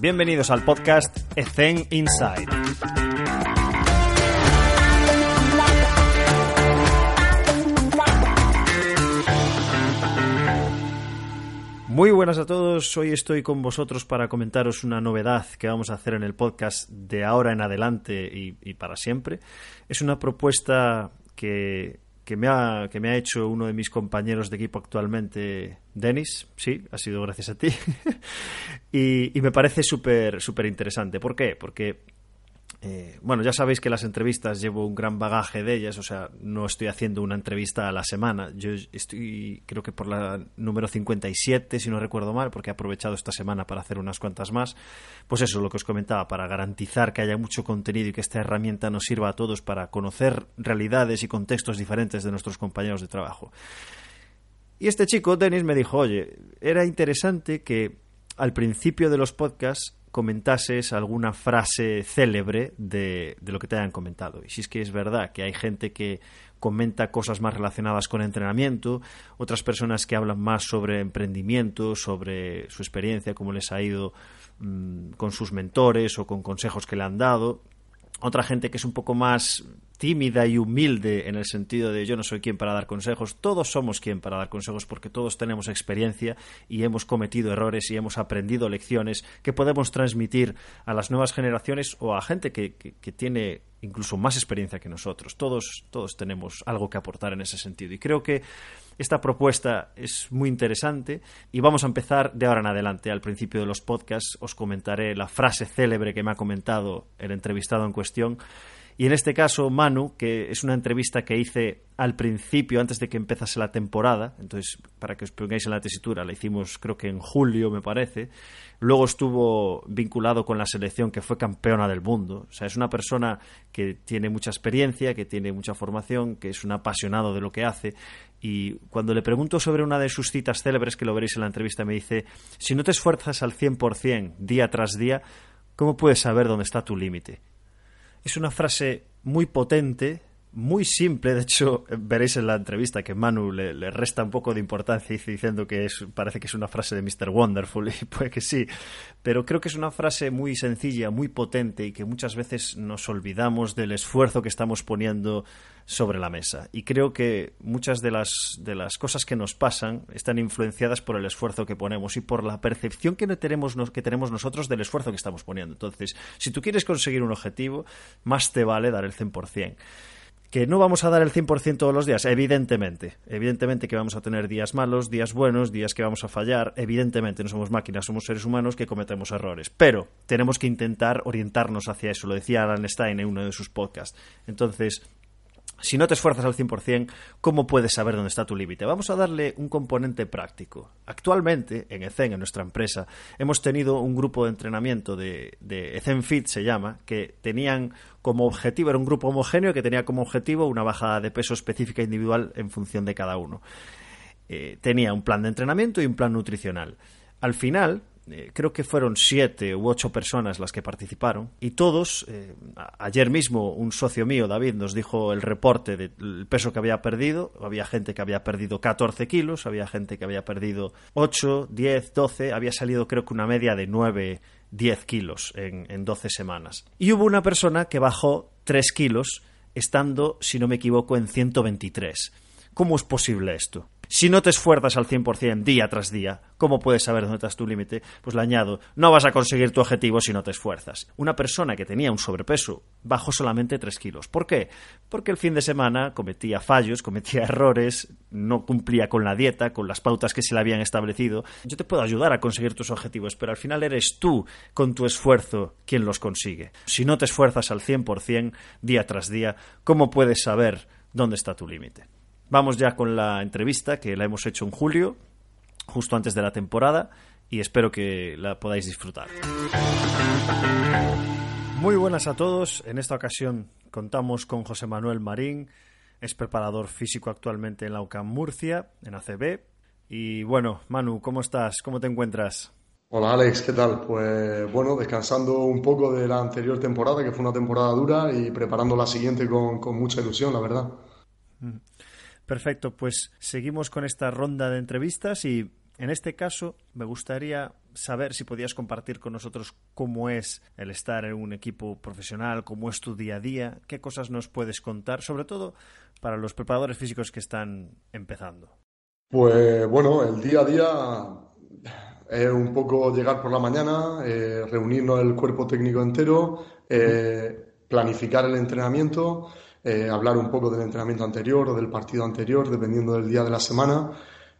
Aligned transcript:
Bienvenidos 0.00 0.50
al 0.50 0.64
podcast 0.64 1.14
Ethen 1.36 1.86
Inside. 1.90 2.46
Muy 11.88 12.12
buenas 12.12 12.38
a 12.38 12.46
todos, 12.46 12.96
hoy 12.96 13.10
estoy 13.10 13.42
con 13.42 13.60
vosotros 13.60 14.06
para 14.06 14.28
comentaros 14.28 14.84
una 14.84 15.02
novedad 15.02 15.44
que 15.58 15.66
vamos 15.66 15.90
a 15.90 15.94
hacer 15.94 16.14
en 16.14 16.22
el 16.22 16.34
podcast 16.34 16.88
de 16.88 17.26
ahora 17.26 17.52
en 17.52 17.60
adelante 17.60 18.24
y, 18.24 18.56
y 18.62 18.72
para 18.72 18.96
siempre. 18.96 19.40
Es 19.86 20.00
una 20.00 20.18
propuesta 20.18 21.10
que, 21.36 22.00
que, 22.24 22.36
me 22.36 22.46
ha, 22.46 22.88
que 22.90 23.00
me 23.00 23.10
ha 23.10 23.16
hecho 23.16 23.48
uno 23.48 23.66
de 23.66 23.72
mis 23.72 23.90
compañeros 23.90 24.50
de 24.50 24.56
equipo 24.56 24.78
actualmente, 24.78 25.78
Denis, 25.94 26.46
sí, 26.54 26.84
ha 26.92 26.96
sido 26.96 27.22
gracias 27.22 27.48
a 27.48 27.56
ti, 27.56 27.68
y, 28.92 29.40
me 29.40 29.52
parece 29.52 29.82
súper 29.82 30.40
súper 30.40 30.66
interesante. 30.66 31.20
¿Por 31.20 31.36
qué? 31.36 31.56
Porque 31.56 32.00
eh, 32.82 33.18
bueno, 33.20 33.42
ya 33.42 33.52
sabéis 33.52 33.78
que 33.78 33.90
las 33.90 34.04
entrevistas 34.04 34.58
llevo 34.60 34.86
un 34.86 34.94
gran 34.94 35.18
bagaje 35.18 35.62
de 35.62 35.74
ellas, 35.74 35.98
o 35.98 36.02
sea, 36.02 36.30
no 36.40 36.64
estoy 36.64 36.86
haciendo 36.86 37.20
una 37.20 37.34
entrevista 37.34 37.88
a 37.88 37.92
la 37.92 38.02
semana. 38.04 38.52
Yo 38.54 38.70
estoy, 38.92 39.62
creo 39.66 39.82
que 39.82 39.92
por 39.92 40.06
la 40.06 40.42
número 40.56 40.88
57, 40.88 41.78
si 41.78 41.90
no 41.90 42.00
recuerdo 42.00 42.32
mal, 42.32 42.50
porque 42.50 42.70
he 42.70 42.72
aprovechado 42.72 43.14
esta 43.14 43.32
semana 43.32 43.66
para 43.66 43.82
hacer 43.82 43.98
unas 43.98 44.18
cuantas 44.18 44.50
más. 44.50 44.76
Pues 45.28 45.42
eso, 45.42 45.60
lo 45.60 45.68
que 45.68 45.76
os 45.76 45.84
comentaba, 45.84 46.26
para 46.26 46.46
garantizar 46.46 47.12
que 47.12 47.20
haya 47.20 47.36
mucho 47.36 47.64
contenido 47.64 48.08
y 48.08 48.12
que 48.12 48.22
esta 48.22 48.40
herramienta 48.40 48.88
nos 48.88 49.04
sirva 49.04 49.28
a 49.28 49.34
todos 49.34 49.60
para 49.60 49.88
conocer 49.90 50.46
realidades 50.56 51.22
y 51.22 51.28
contextos 51.28 51.76
diferentes 51.76 52.24
de 52.24 52.30
nuestros 52.30 52.56
compañeros 52.56 53.02
de 53.02 53.08
trabajo. 53.08 53.52
Y 54.78 54.88
este 54.88 55.04
chico, 55.04 55.36
Denis, 55.36 55.64
me 55.64 55.74
dijo, 55.74 55.98
oye, 55.98 56.38
era 56.62 56.86
interesante 56.86 57.62
que 57.62 57.98
al 58.40 58.54
principio 58.54 59.10
de 59.10 59.18
los 59.18 59.34
podcasts 59.34 59.94
comentases 60.10 60.94
alguna 60.94 61.34
frase 61.34 62.02
célebre 62.02 62.72
de, 62.78 63.36
de, 63.38 63.52
lo 63.52 63.58
que 63.58 63.68
te 63.68 63.76
hayan 63.76 63.90
comentado. 63.90 64.42
Y 64.44 64.48
si 64.48 64.62
es 64.62 64.68
que 64.68 64.80
es 64.80 64.92
verdad 64.92 65.32
que 65.32 65.42
hay 65.42 65.52
gente 65.52 65.92
que 65.92 66.20
comenta 66.58 67.10
cosas 67.10 67.42
más 67.42 67.52
relacionadas 67.52 68.08
con 68.08 68.22
entrenamiento, 68.22 69.02
otras 69.36 69.62
personas 69.62 70.06
que 70.06 70.16
hablan 70.16 70.40
más 70.40 70.64
sobre 70.64 71.00
emprendimiento, 71.00 71.94
sobre 71.94 72.68
su 72.70 72.82
experiencia, 72.82 73.34
cómo 73.34 73.52
les 73.52 73.72
ha 73.72 73.82
ido 73.82 74.14
mmm, 74.58 75.10
con 75.18 75.32
sus 75.32 75.52
mentores 75.52 76.18
o 76.18 76.26
con 76.26 76.42
consejos 76.42 76.86
que 76.86 76.96
le 76.96 77.04
han 77.04 77.18
dado. 77.18 77.62
Otra 78.20 78.42
gente 78.42 78.70
que 78.70 78.78
es 78.78 78.84
un 78.86 78.94
poco 78.94 79.14
más 79.14 79.64
tímida 80.00 80.46
y 80.46 80.56
humilde 80.56 81.28
en 81.28 81.34
el 81.34 81.44
sentido 81.44 81.92
de 81.92 82.06
yo 82.06 82.16
no 82.16 82.22
soy 82.22 82.40
quien 82.40 82.56
para 82.56 82.72
dar 82.72 82.86
consejos, 82.86 83.36
todos 83.36 83.70
somos 83.70 84.00
quien 84.00 84.22
para 84.22 84.38
dar 84.38 84.48
consejos 84.48 84.86
porque 84.86 85.10
todos 85.10 85.36
tenemos 85.36 85.68
experiencia 85.68 86.38
y 86.70 86.84
hemos 86.84 87.04
cometido 87.04 87.52
errores 87.52 87.90
y 87.90 87.96
hemos 87.96 88.16
aprendido 88.16 88.70
lecciones 88.70 89.26
que 89.42 89.52
podemos 89.52 89.90
transmitir 89.90 90.54
a 90.86 90.94
las 90.94 91.10
nuevas 91.10 91.34
generaciones 91.34 91.98
o 91.98 92.14
a 92.14 92.22
gente 92.22 92.50
que, 92.50 92.72
que, 92.72 93.12
tiene 93.12 93.60
incluso 93.82 94.16
más 94.16 94.36
experiencia 94.36 94.78
que 94.78 94.88
nosotros. 94.88 95.36
Todos, 95.36 95.84
todos 95.90 96.16
tenemos 96.16 96.62
algo 96.64 96.88
que 96.88 96.96
aportar 96.96 97.34
en 97.34 97.42
ese 97.42 97.58
sentido. 97.58 97.92
Y 97.92 97.98
creo 97.98 98.22
que 98.22 98.40
esta 98.96 99.20
propuesta 99.20 99.92
es 99.96 100.28
muy 100.30 100.48
interesante 100.48 101.20
y 101.52 101.60
vamos 101.60 101.84
a 101.84 101.88
empezar 101.88 102.32
de 102.32 102.46
ahora 102.46 102.60
en 102.60 102.68
adelante. 102.68 103.10
Al 103.10 103.20
principio 103.20 103.60
de 103.60 103.66
los 103.66 103.82
podcasts 103.82 104.38
os 104.40 104.54
comentaré 104.54 105.14
la 105.14 105.28
frase 105.28 105.66
célebre 105.66 106.14
que 106.14 106.22
me 106.22 106.30
ha 106.30 106.36
comentado 106.36 107.06
el 107.18 107.32
entrevistado 107.32 107.84
en 107.84 107.92
cuestión 107.92 108.38
y 109.00 109.06
en 109.06 109.12
este 109.12 109.32
caso, 109.32 109.70
Manu, 109.70 110.14
que 110.18 110.50
es 110.50 110.62
una 110.62 110.74
entrevista 110.74 111.24
que 111.24 111.38
hice 111.38 111.84
al 111.96 112.16
principio, 112.16 112.82
antes 112.82 112.98
de 112.98 113.08
que 113.08 113.16
empezase 113.16 113.58
la 113.58 113.72
temporada, 113.72 114.36
entonces, 114.38 114.76
para 114.98 115.16
que 115.16 115.24
os 115.24 115.30
pongáis 115.30 115.64
en 115.64 115.70
la 115.70 115.80
tesitura, 115.80 116.22
la 116.22 116.32
hicimos 116.32 116.76
creo 116.76 116.98
que 116.98 117.08
en 117.08 117.18
julio, 117.18 117.70
me 117.70 117.80
parece. 117.80 118.28
Luego 118.78 119.06
estuvo 119.06 119.82
vinculado 119.88 120.44
con 120.44 120.58
la 120.58 120.66
selección 120.66 121.10
que 121.10 121.22
fue 121.22 121.38
campeona 121.38 121.88
del 121.88 122.02
mundo. 122.02 122.46
O 122.50 122.52
sea, 122.52 122.66
es 122.66 122.76
una 122.76 122.90
persona 122.90 123.38
que 123.72 123.94
tiene 123.94 124.28
mucha 124.28 124.50
experiencia, 124.50 125.14
que 125.14 125.24
tiene 125.24 125.50
mucha 125.50 125.72
formación, 125.72 126.36
que 126.36 126.50
es 126.50 126.62
un 126.62 126.72
apasionado 126.72 127.32
de 127.32 127.40
lo 127.40 127.52
que 127.52 127.64
hace. 127.64 127.94
Y 128.42 128.74
cuando 128.90 129.14
le 129.14 129.22
pregunto 129.22 129.60
sobre 129.60 129.82
una 129.82 129.98
de 129.98 130.10
sus 130.10 130.30
citas 130.30 130.62
célebres, 130.62 130.98
que 130.98 131.06
lo 131.06 131.14
veréis 131.14 131.36
en 131.36 131.40
la 131.40 131.46
entrevista, 131.46 131.86
me 131.86 131.94
dice, 131.94 132.26
si 132.58 132.74
no 132.74 132.84
te 132.84 132.90
esfuerzas 132.90 133.42
al 133.42 133.54
100% 133.54 134.34
día 134.36 134.68
tras 134.68 134.98
día, 134.98 135.22
¿cómo 135.74 135.96
puedes 135.96 136.18
saber 136.18 136.48
dónde 136.48 136.64
está 136.64 136.84
tu 136.84 136.98
límite? 136.98 137.40
Es 138.24 138.36
una 138.36 138.50
frase 138.50 139.04
muy 139.22 139.46
potente, 139.46 140.22
muy 140.52 140.84
simple. 140.84 141.34
De 141.34 141.42
hecho, 141.42 141.84
veréis 141.98 142.36
en 142.36 142.46
la 142.46 142.56
entrevista 142.56 143.02
que 143.02 143.14
Manu 143.14 143.52
le, 143.52 143.74
le 143.74 143.90
resta 143.90 144.22
un 144.22 144.30
poco 144.30 144.54
de 144.54 144.60
importancia 144.60 145.16
diciendo 145.26 145.66
que 145.66 145.84
es, 145.84 146.04
parece 146.14 146.40
que 146.40 146.46
es 146.46 146.54
una 146.54 146.68
frase 146.68 146.94
de 146.94 147.02
Mr. 147.02 147.30
Wonderful, 147.30 147.88
y 148.00 148.04
puede 148.06 148.30
que 148.30 148.40
sí. 148.40 148.66
Pero 149.22 149.44
creo 149.44 149.60
que 149.60 149.68
es 149.68 149.74
una 149.74 149.90
frase 149.90 150.30
muy 150.30 150.56
sencilla, 150.56 151.10
muy 151.10 151.28
potente 151.28 151.86
y 151.86 151.92
que 151.92 152.04
muchas 152.04 152.34
veces 152.34 152.76
nos 152.76 153.08
olvidamos 153.08 153.74
del 153.74 153.92
esfuerzo 153.92 154.42
que 154.42 154.48
estamos 154.48 154.82
poniendo 154.82 155.44
sobre 155.84 156.18
la 156.18 156.30
mesa. 156.30 156.68
Y 156.72 156.84
creo 156.84 157.12
que 157.12 157.54
muchas 157.60 158.00
de 158.00 158.10
las, 158.12 158.30
de 158.60 158.74
las 158.74 158.96
cosas 158.96 159.24
que 159.24 159.34
nos 159.34 159.54
pasan 159.54 160.04
están 160.12 160.38
influenciadas 160.38 161.00
por 161.00 161.16
el 161.16 161.24
esfuerzo 161.24 161.66
que 161.66 161.74
ponemos 161.74 162.16
y 162.16 162.20
por 162.20 162.44
la 162.44 162.60
percepción 162.60 163.16
que 163.16 163.26
tenemos, 163.36 163.76
que 163.90 164.02
tenemos 164.02 164.30
nosotros 164.30 164.68
del 164.68 164.80
esfuerzo 164.80 165.10
que 165.10 165.16
estamos 165.16 165.42
poniendo. 165.42 165.74
Entonces, 165.74 166.14
si 166.38 166.50
tú 166.50 166.62
quieres 166.62 166.84
conseguir 166.84 167.22
un 167.22 167.32
objetivo, 167.32 167.86
más 168.24 168.52
te 168.52 168.64
vale 168.64 168.90
dar 168.90 169.04
el 169.04 169.12
100%. 169.12 169.74
¿Que 170.50 170.66
no 170.66 170.80
vamos 170.80 171.04
a 171.04 171.10
dar 171.10 171.22
el 171.22 171.32
100% 171.32 171.76
todos 171.76 171.94
los 171.94 172.06
días? 172.06 172.24
Evidentemente. 172.24 173.18
Evidentemente 173.28 173.86
que 173.86 173.94
vamos 173.94 174.16
a 174.16 174.20
tener 174.20 174.48
días 174.48 174.74
malos, 174.74 175.08
días 175.08 175.32
buenos, 175.32 175.70
días 175.70 175.94
que 175.94 176.02
vamos 176.02 176.24
a 176.24 176.28
fallar. 176.28 176.74
Evidentemente 176.76 177.44
no 177.44 177.48
somos 177.48 177.70
máquinas, 177.70 178.06
somos 178.06 178.24
seres 178.24 178.44
humanos 178.44 178.74
que 178.74 178.86
cometemos 178.86 179.30
errores. 179.30 179.70
Pero 179.70 180.08
tenemos 180.26 180.58
que 180.58 180.66
intentar 180.66 181.22
orientarnos 181.24 181.88
hacia 181.88 182.10
eso. 182.10 182.26
Lo 182.26 182.34
decía 182.34 182.64
Alan 182.64 182.88
Stein 182.88 183.20
en 183.20 183.26
uno 183.26 183.44
de 183.44 183.52
sus 183.52 183.70
podcasts. 183.70 184.18
Entonces, 184.48 185.02
si 185.80 185.98
no 185.98 186.06
te 186.06 186.14
esfuerzas 186.14 186.44
al 186.44 186.54
100%, 186.54 187.10
¿cómo 187.40 187.66
puedes 187.66 187.92
saber 187.92 188.14
dónde 188.14 188.28
está 188.28 188.44
tu 188.44 188.56
límite? 188.56 188.84
Vamos 188.84 189.10
a 189.10 189.16
darle 189.16 189.54
un 189.56 189.68
componente 189.68 190.26
práctico. 190.26 190.90
Actualmente, 191.06 191.86
en 191.88 192.02
ECEN, 192.02 192.32
en 192.32 192.38
nuestra 192.38 192.62
empresa, 192.62 193.06
hemos 193.38 193.62
tenido 193.62 194.00
un 194.00 194.14
grupo 194.14 194.44
de 194.44 194.50
entrenamiento 194.50 195.16
de, 195.16 195.56
de 195.60 196.00
Fit, 196.22 196.46
se 196.46 196.62
llama, 196.62 196.98
que 197.04 197.34
tenían 197.40 197.94
como 198.22 198.46
objetivo, 198.46 198.90
era 198.90 198.98
un 198.98 199.04
grupo 199.04 199.28
homogéneo 199.28 199.72
que 199.72 199.82
tenía 199.82 200.04
como 200.04 200.22
objetivo 200.22 200.66
una 200.66 200.82
bajada 200.82 201.20
de 201.20 201.30
peso 201.30 201.54
específica 201.54 202.02
individual 202.02 202.52
en 202.56 202.70
función 202.70 203.04
de 203.04 203.14
cada 203.14 203.36
uno. 203.36 203.62
Eh, 204.48 204.78
tenía 204.80 205.12
un 205.12 205.22
plan 205.22 205.42
de 205.42 205.48
entrenamiento 205.48 206.02
y 206.02 206.06
un 206.06 206.14
plan 206.14 206.32
nutricional. 206.32 206.96
Al 207.40 207.54
final, 207.54 208.02
eh, 208.28 208.50
creo 208.52 208.72
que 208.72 208.84
fueron 208.84 209.16
siete 209.16 209.74
u 209.74 209.88
ocho 209.88 210.10
personas 210.12 210.58
las 210.58 210.72
que 210.72 210.82
participaron 210.82 211.50
y 211.60 211.72
todos, 211.72 212.26
eh, 212.28 212.54
ayer 212.98 213.30
mismo 213.30 213.72
un 213.72 213.92
socio 213.92 214.26
mío, 214.26 214.46
David, 214.46 214.74
nos 214.74 214.94
dijo 214.94 215.32
el 215.32 215.42
reporte 215.42 215.96
del 215.96 216.46
peso 216.48 216.72
que 216.72 216.78
había 216.78 217.02
perdido, 217.02 217.52
había 217.60 217.84
gente 217.84 218.14
que 218.14 218.22
había 218.22 218.44
perdido 218.44 218.80
14 218.80 219.26
kilos, 219.26 219.66
había 219.66 219.86
gente 219.86 220.18
que 220.18 220.24
había 220.24 220.44
perdido 220.44 220.92
8, 221.14 221.68
10, 221.70 222.14
12, 222.14 222.52
había 222.52 222.72
salido 222.72 223.08
creo 223.08 223.24
que 223.24 223.34
una 223.34 223.46
media 223.46 223.74
de 223.74 223.86
9, 223.86 224.40
10 224.70 225.04
kilos 225.06 225.52
en, 225.56 225.86
en 225.90 226.04
12 226.04 226.28
semanas. 226.30 226.84
Y 226.98 227.12
hubo 227.12 227.24
una 227.24 227.42
persona 227.42 227.86
que 227.86 227.98
bajó 227.98 228.52
3 228.64 228.92
kilos 228.92 229.42
estando, 229.74 230.38
si 230.40 230.58
no 230.58 230.68
me 230.68 230.76
equivoco, 230.76 231.16
en 231.16 231.26
123. 231.26 232.32
¿Cómo 232.74 232.96
es 232.96 233.02
posible 233.02 233.54
esto? 233.54 233.88
Si 234.12 234.28
no 234.28 234.42
te 234.42 234.50
esfuerzas 234.50 234.96
al 234.96 235.06
100% 235.06 235.62
día 235.62 235.88
tras 235.88 236.10
día, 236.10 236.40
¿cómo 236.58 236.80
puedes 236.80 237.04
saber 237.04 237.22
dónde 237.22 237.36
estás 237.36 237.54
tu 237.54 237.64
límite? 237.64 238.02
Pues 238.22 238.34
le 238.34 238.42
añado, 238.42 238.80
no 238.96 239.12
vas 239.12 239.24
a 239.24 239.30
conseguir 239.30 239.70
tu 239.70 239.80
objetivo 239.80 240.20
si 240.20 240.32
no 240.32 240.42
te 240.42 240.50
esfuerzas. 240.50 241.06
Una 241.16 241.36
persona 241.36 241.76
que 241.76 241.84
tenía 241.84 242.10
un 242.10 242.18
sobrepeso 242.18 242.82
bajó 243.04 243.30
solamente 243.30 243.78
3 243.78 243.98
kilos. 244.00 244.26
¿Por 244.26 244.48
qué? 244.48 244.68
Porque 245.08 245.30
el 245.30 245.36
fin 245.36 245.54
de 245.54 245.62
semana 245.62 246.12
cometía 246.12 246.58
fallos, 246.58 247.02
cometía 247.04 247.42
errores, 247.44 248.12
no 248.32 248.66
cumplía 248.66 249.08
con 249.08 249.22
la 249.22 249.36
dieta, 249.36 249.72
con 249.72 249.86
las 249.86 250.00
pautas 250.00 250.34
que 250.34 250.42
se 250.42 250.54
le 250.54 250.60
habían 250.60 250.80
establecido. 250.80 251.44
Yo 251.62 251.76
te 251.76 251.84
puedo 251.84 252.02
ayudar 252.02 252.32
a 252.32 252.40
conseguir 252.40 252.74
tus 252.74 252.90
objetivos, 252.90 253.36
pero 253.36 253.52
al 253.52 253.58
final 253.58 253.84
eres 253.84 254.18
tú, 254.18 254.44
con 254.74 254.92
tu 254.92 255.06
esfuerzo, 255.06 255.76
quien 255.86 256.04
los 256.04 256.18
consigue. 256.18 256.72
Si 256.84 257.04
no 257.04 257.16
te 257.16 257.26
esfuerzas 257.26 257.70
al 257.70 257.80
100% 257.80 258.54
día 258.82 259.06
tras 259.06 259.28
día, 259.28 259.54
¿cómo 259.84 260.10
puedes 260.10 260.42
saber 260.42 260.88
dónde 261.12 261.36
está 261.36 261.54
tu 261.54 261.68
límite? 261.68 262.08
Vamos 262.50 262.76
ya 262.76 262.96
con 262.96 263.14
la 263.14 263.42
entrevista 263.42 264.00
que 264.00 264.16
la 264.16 264.24
hemos 264.24 264.44
hecho 264.44 264.64
en 264.64 264.72
julio, 264.72 265.14
justo 265.86 266.16
antes 266.16 266.34
de 266.34 266.42
la 266.42 266.50
temporada, 266.50 267.10
y 267.48 267.60
espero 267.60 267.92
que 267.92 268.34
la 268.36 268.58
podáis 268.58 268.86
disfrutar. 268.86 269.28
Muy 271.80 271.94
buenas 271.94 272.26
a 272.26 272.34
todos. 272.34 272.82
En 272.86 272.98
esta 272.98 273.14
ocasión 273.14 273.68
contamos 273.92 274.46
con 274.46 274.64
José 274.64 274.88
Manuel 274.88 275.20
Marín, 275.20 275.68
es 276.20 276.34
preparador 276.34 276.88
físico 276.88 277.30
actualmente 277.30 277.86
en 277.86 277.92
la 277.92 278.02
UCAM 278.02 278.26
Murcia, 278.26 278.90
en 279.04 279.14
ACB. 279.14 279.60
Y 280.08 280.42
bueno, 280.42 280.80
Manu, 280.88 281.20
¿cómo 281.20 281.42
estás? 281.42 281.76
¿Cómo 281.84 282.00
te 282.00 282.08
encuentras? 282.08 282.72
Hola 283.10 283.34
Alex, 283.34 283.62
¿qué 283.62 283.72
tal? 283.72 284.00
Pues 284.00 284.70
bueno, 284.72 284.96
descansando 284.96 285.58
un 285.60 285.80
poco 285.80 286.12
de 286.12 286.26
la 286.26 286.40
anterior 286.40 286.80
temporada, 286.80 287.22
que 287.22 287.30
fue 287.30 287.42
una 287.42 287.52
temporada 287.52 287.92
dura, 287.92 288.32
y 288.32 288.50
preparando 288.50 288.96
la 288.96 289.06
siguiente 289.06 289.48
con, 289.48 289.96
mucha 289.96 290.20
ilusión, 290.20 290.52
la 290.52 290.60
verdad. 290.60 290.88
Perfecto, 292.50 292.90
pues 292.90 293.30
seguimos 293.38 293.90
con 293.90 294.04
esta 294.04 294.32
ronda 294.32 294.70
de 294.70 294.78
entrevistas 294.78 295.44
y 295.44 295.70
en 295.98 296.10
este 296.10 296.34
caso 296.34 296.74
me 296.94 297.04
gustaría 297.04 297.74
saber 297.94 298.34
si 298.34 298.42
podías 298.42 298.74
compartir 298.74 299.20
con 299.20 299.34
nosotros 299.34 299.76
cómo 299.94 300.30
es 300.30 300.60
el 300.76 300.90
estar 300.90 301.24
en 301.24 301.34
un 301.34 301.52
equipo 301.52 302.00
profesional, 302.02 302.64
cómo 302.64 302.90
es 302.90 303.00
tu 303.00 303.14
día 303.14 303.36
a 303.36 303.40
día, 303.40 303.78
qué 303.86 304.00
cosas 304.00 304.30
nos 304.30 304.48
puedes 304.48 304.80
contar, 304.80 305.22
sobre 305.22 305.44
todo 305.44 305.74
para 306.20 306.36
los 306.36 306.52
preparadores 306.52 306.98
físicos 306.98 307.30
que 307.30 307.38
están 307.38 307.92
empezando. 308.12 308.68
Pues 309.28 309.86
bueno, 309.86 310.24
el 310.24 310.42
día 310.42 310.62
a 310.62 310.64
día 310.64 311.92
es 312.30 312.50
un 312.50 312.74
poco 312.74 313.14
llegar 313.14 313.40
por 313.40 313.52
la 313.52 313.60
mañana, 313.60 314.24
eh, 314.24 314.66
reunirnos 314.68 315.20
el 315.20 315.36
cuerpo 315.36 315.68
técnico 315.68 316.02
entero, 316.02 316.64
eh, 316.88 317.74
planificar 317.86 318.44
el 318.46 318.56
entrenamiento, 318.56 319.52
eh, 319.82 320.08
hablar 320.10 320.36
un 320.36 320.50
poco 320.50 320.70
del 320.70 320.82
entrenamiento 320.82 321.24
anterior 321.24 321.68
o 321.68 321.74
del 321.74 321.88
partido 321.88 322.24
anterior, 322.24 322.68
dependiendo 322.68 323.14
del 323.14 323.28
día 323.28 323.42
de 323.42 323.50
la 323.50 323.60
semana. 323.60 324.10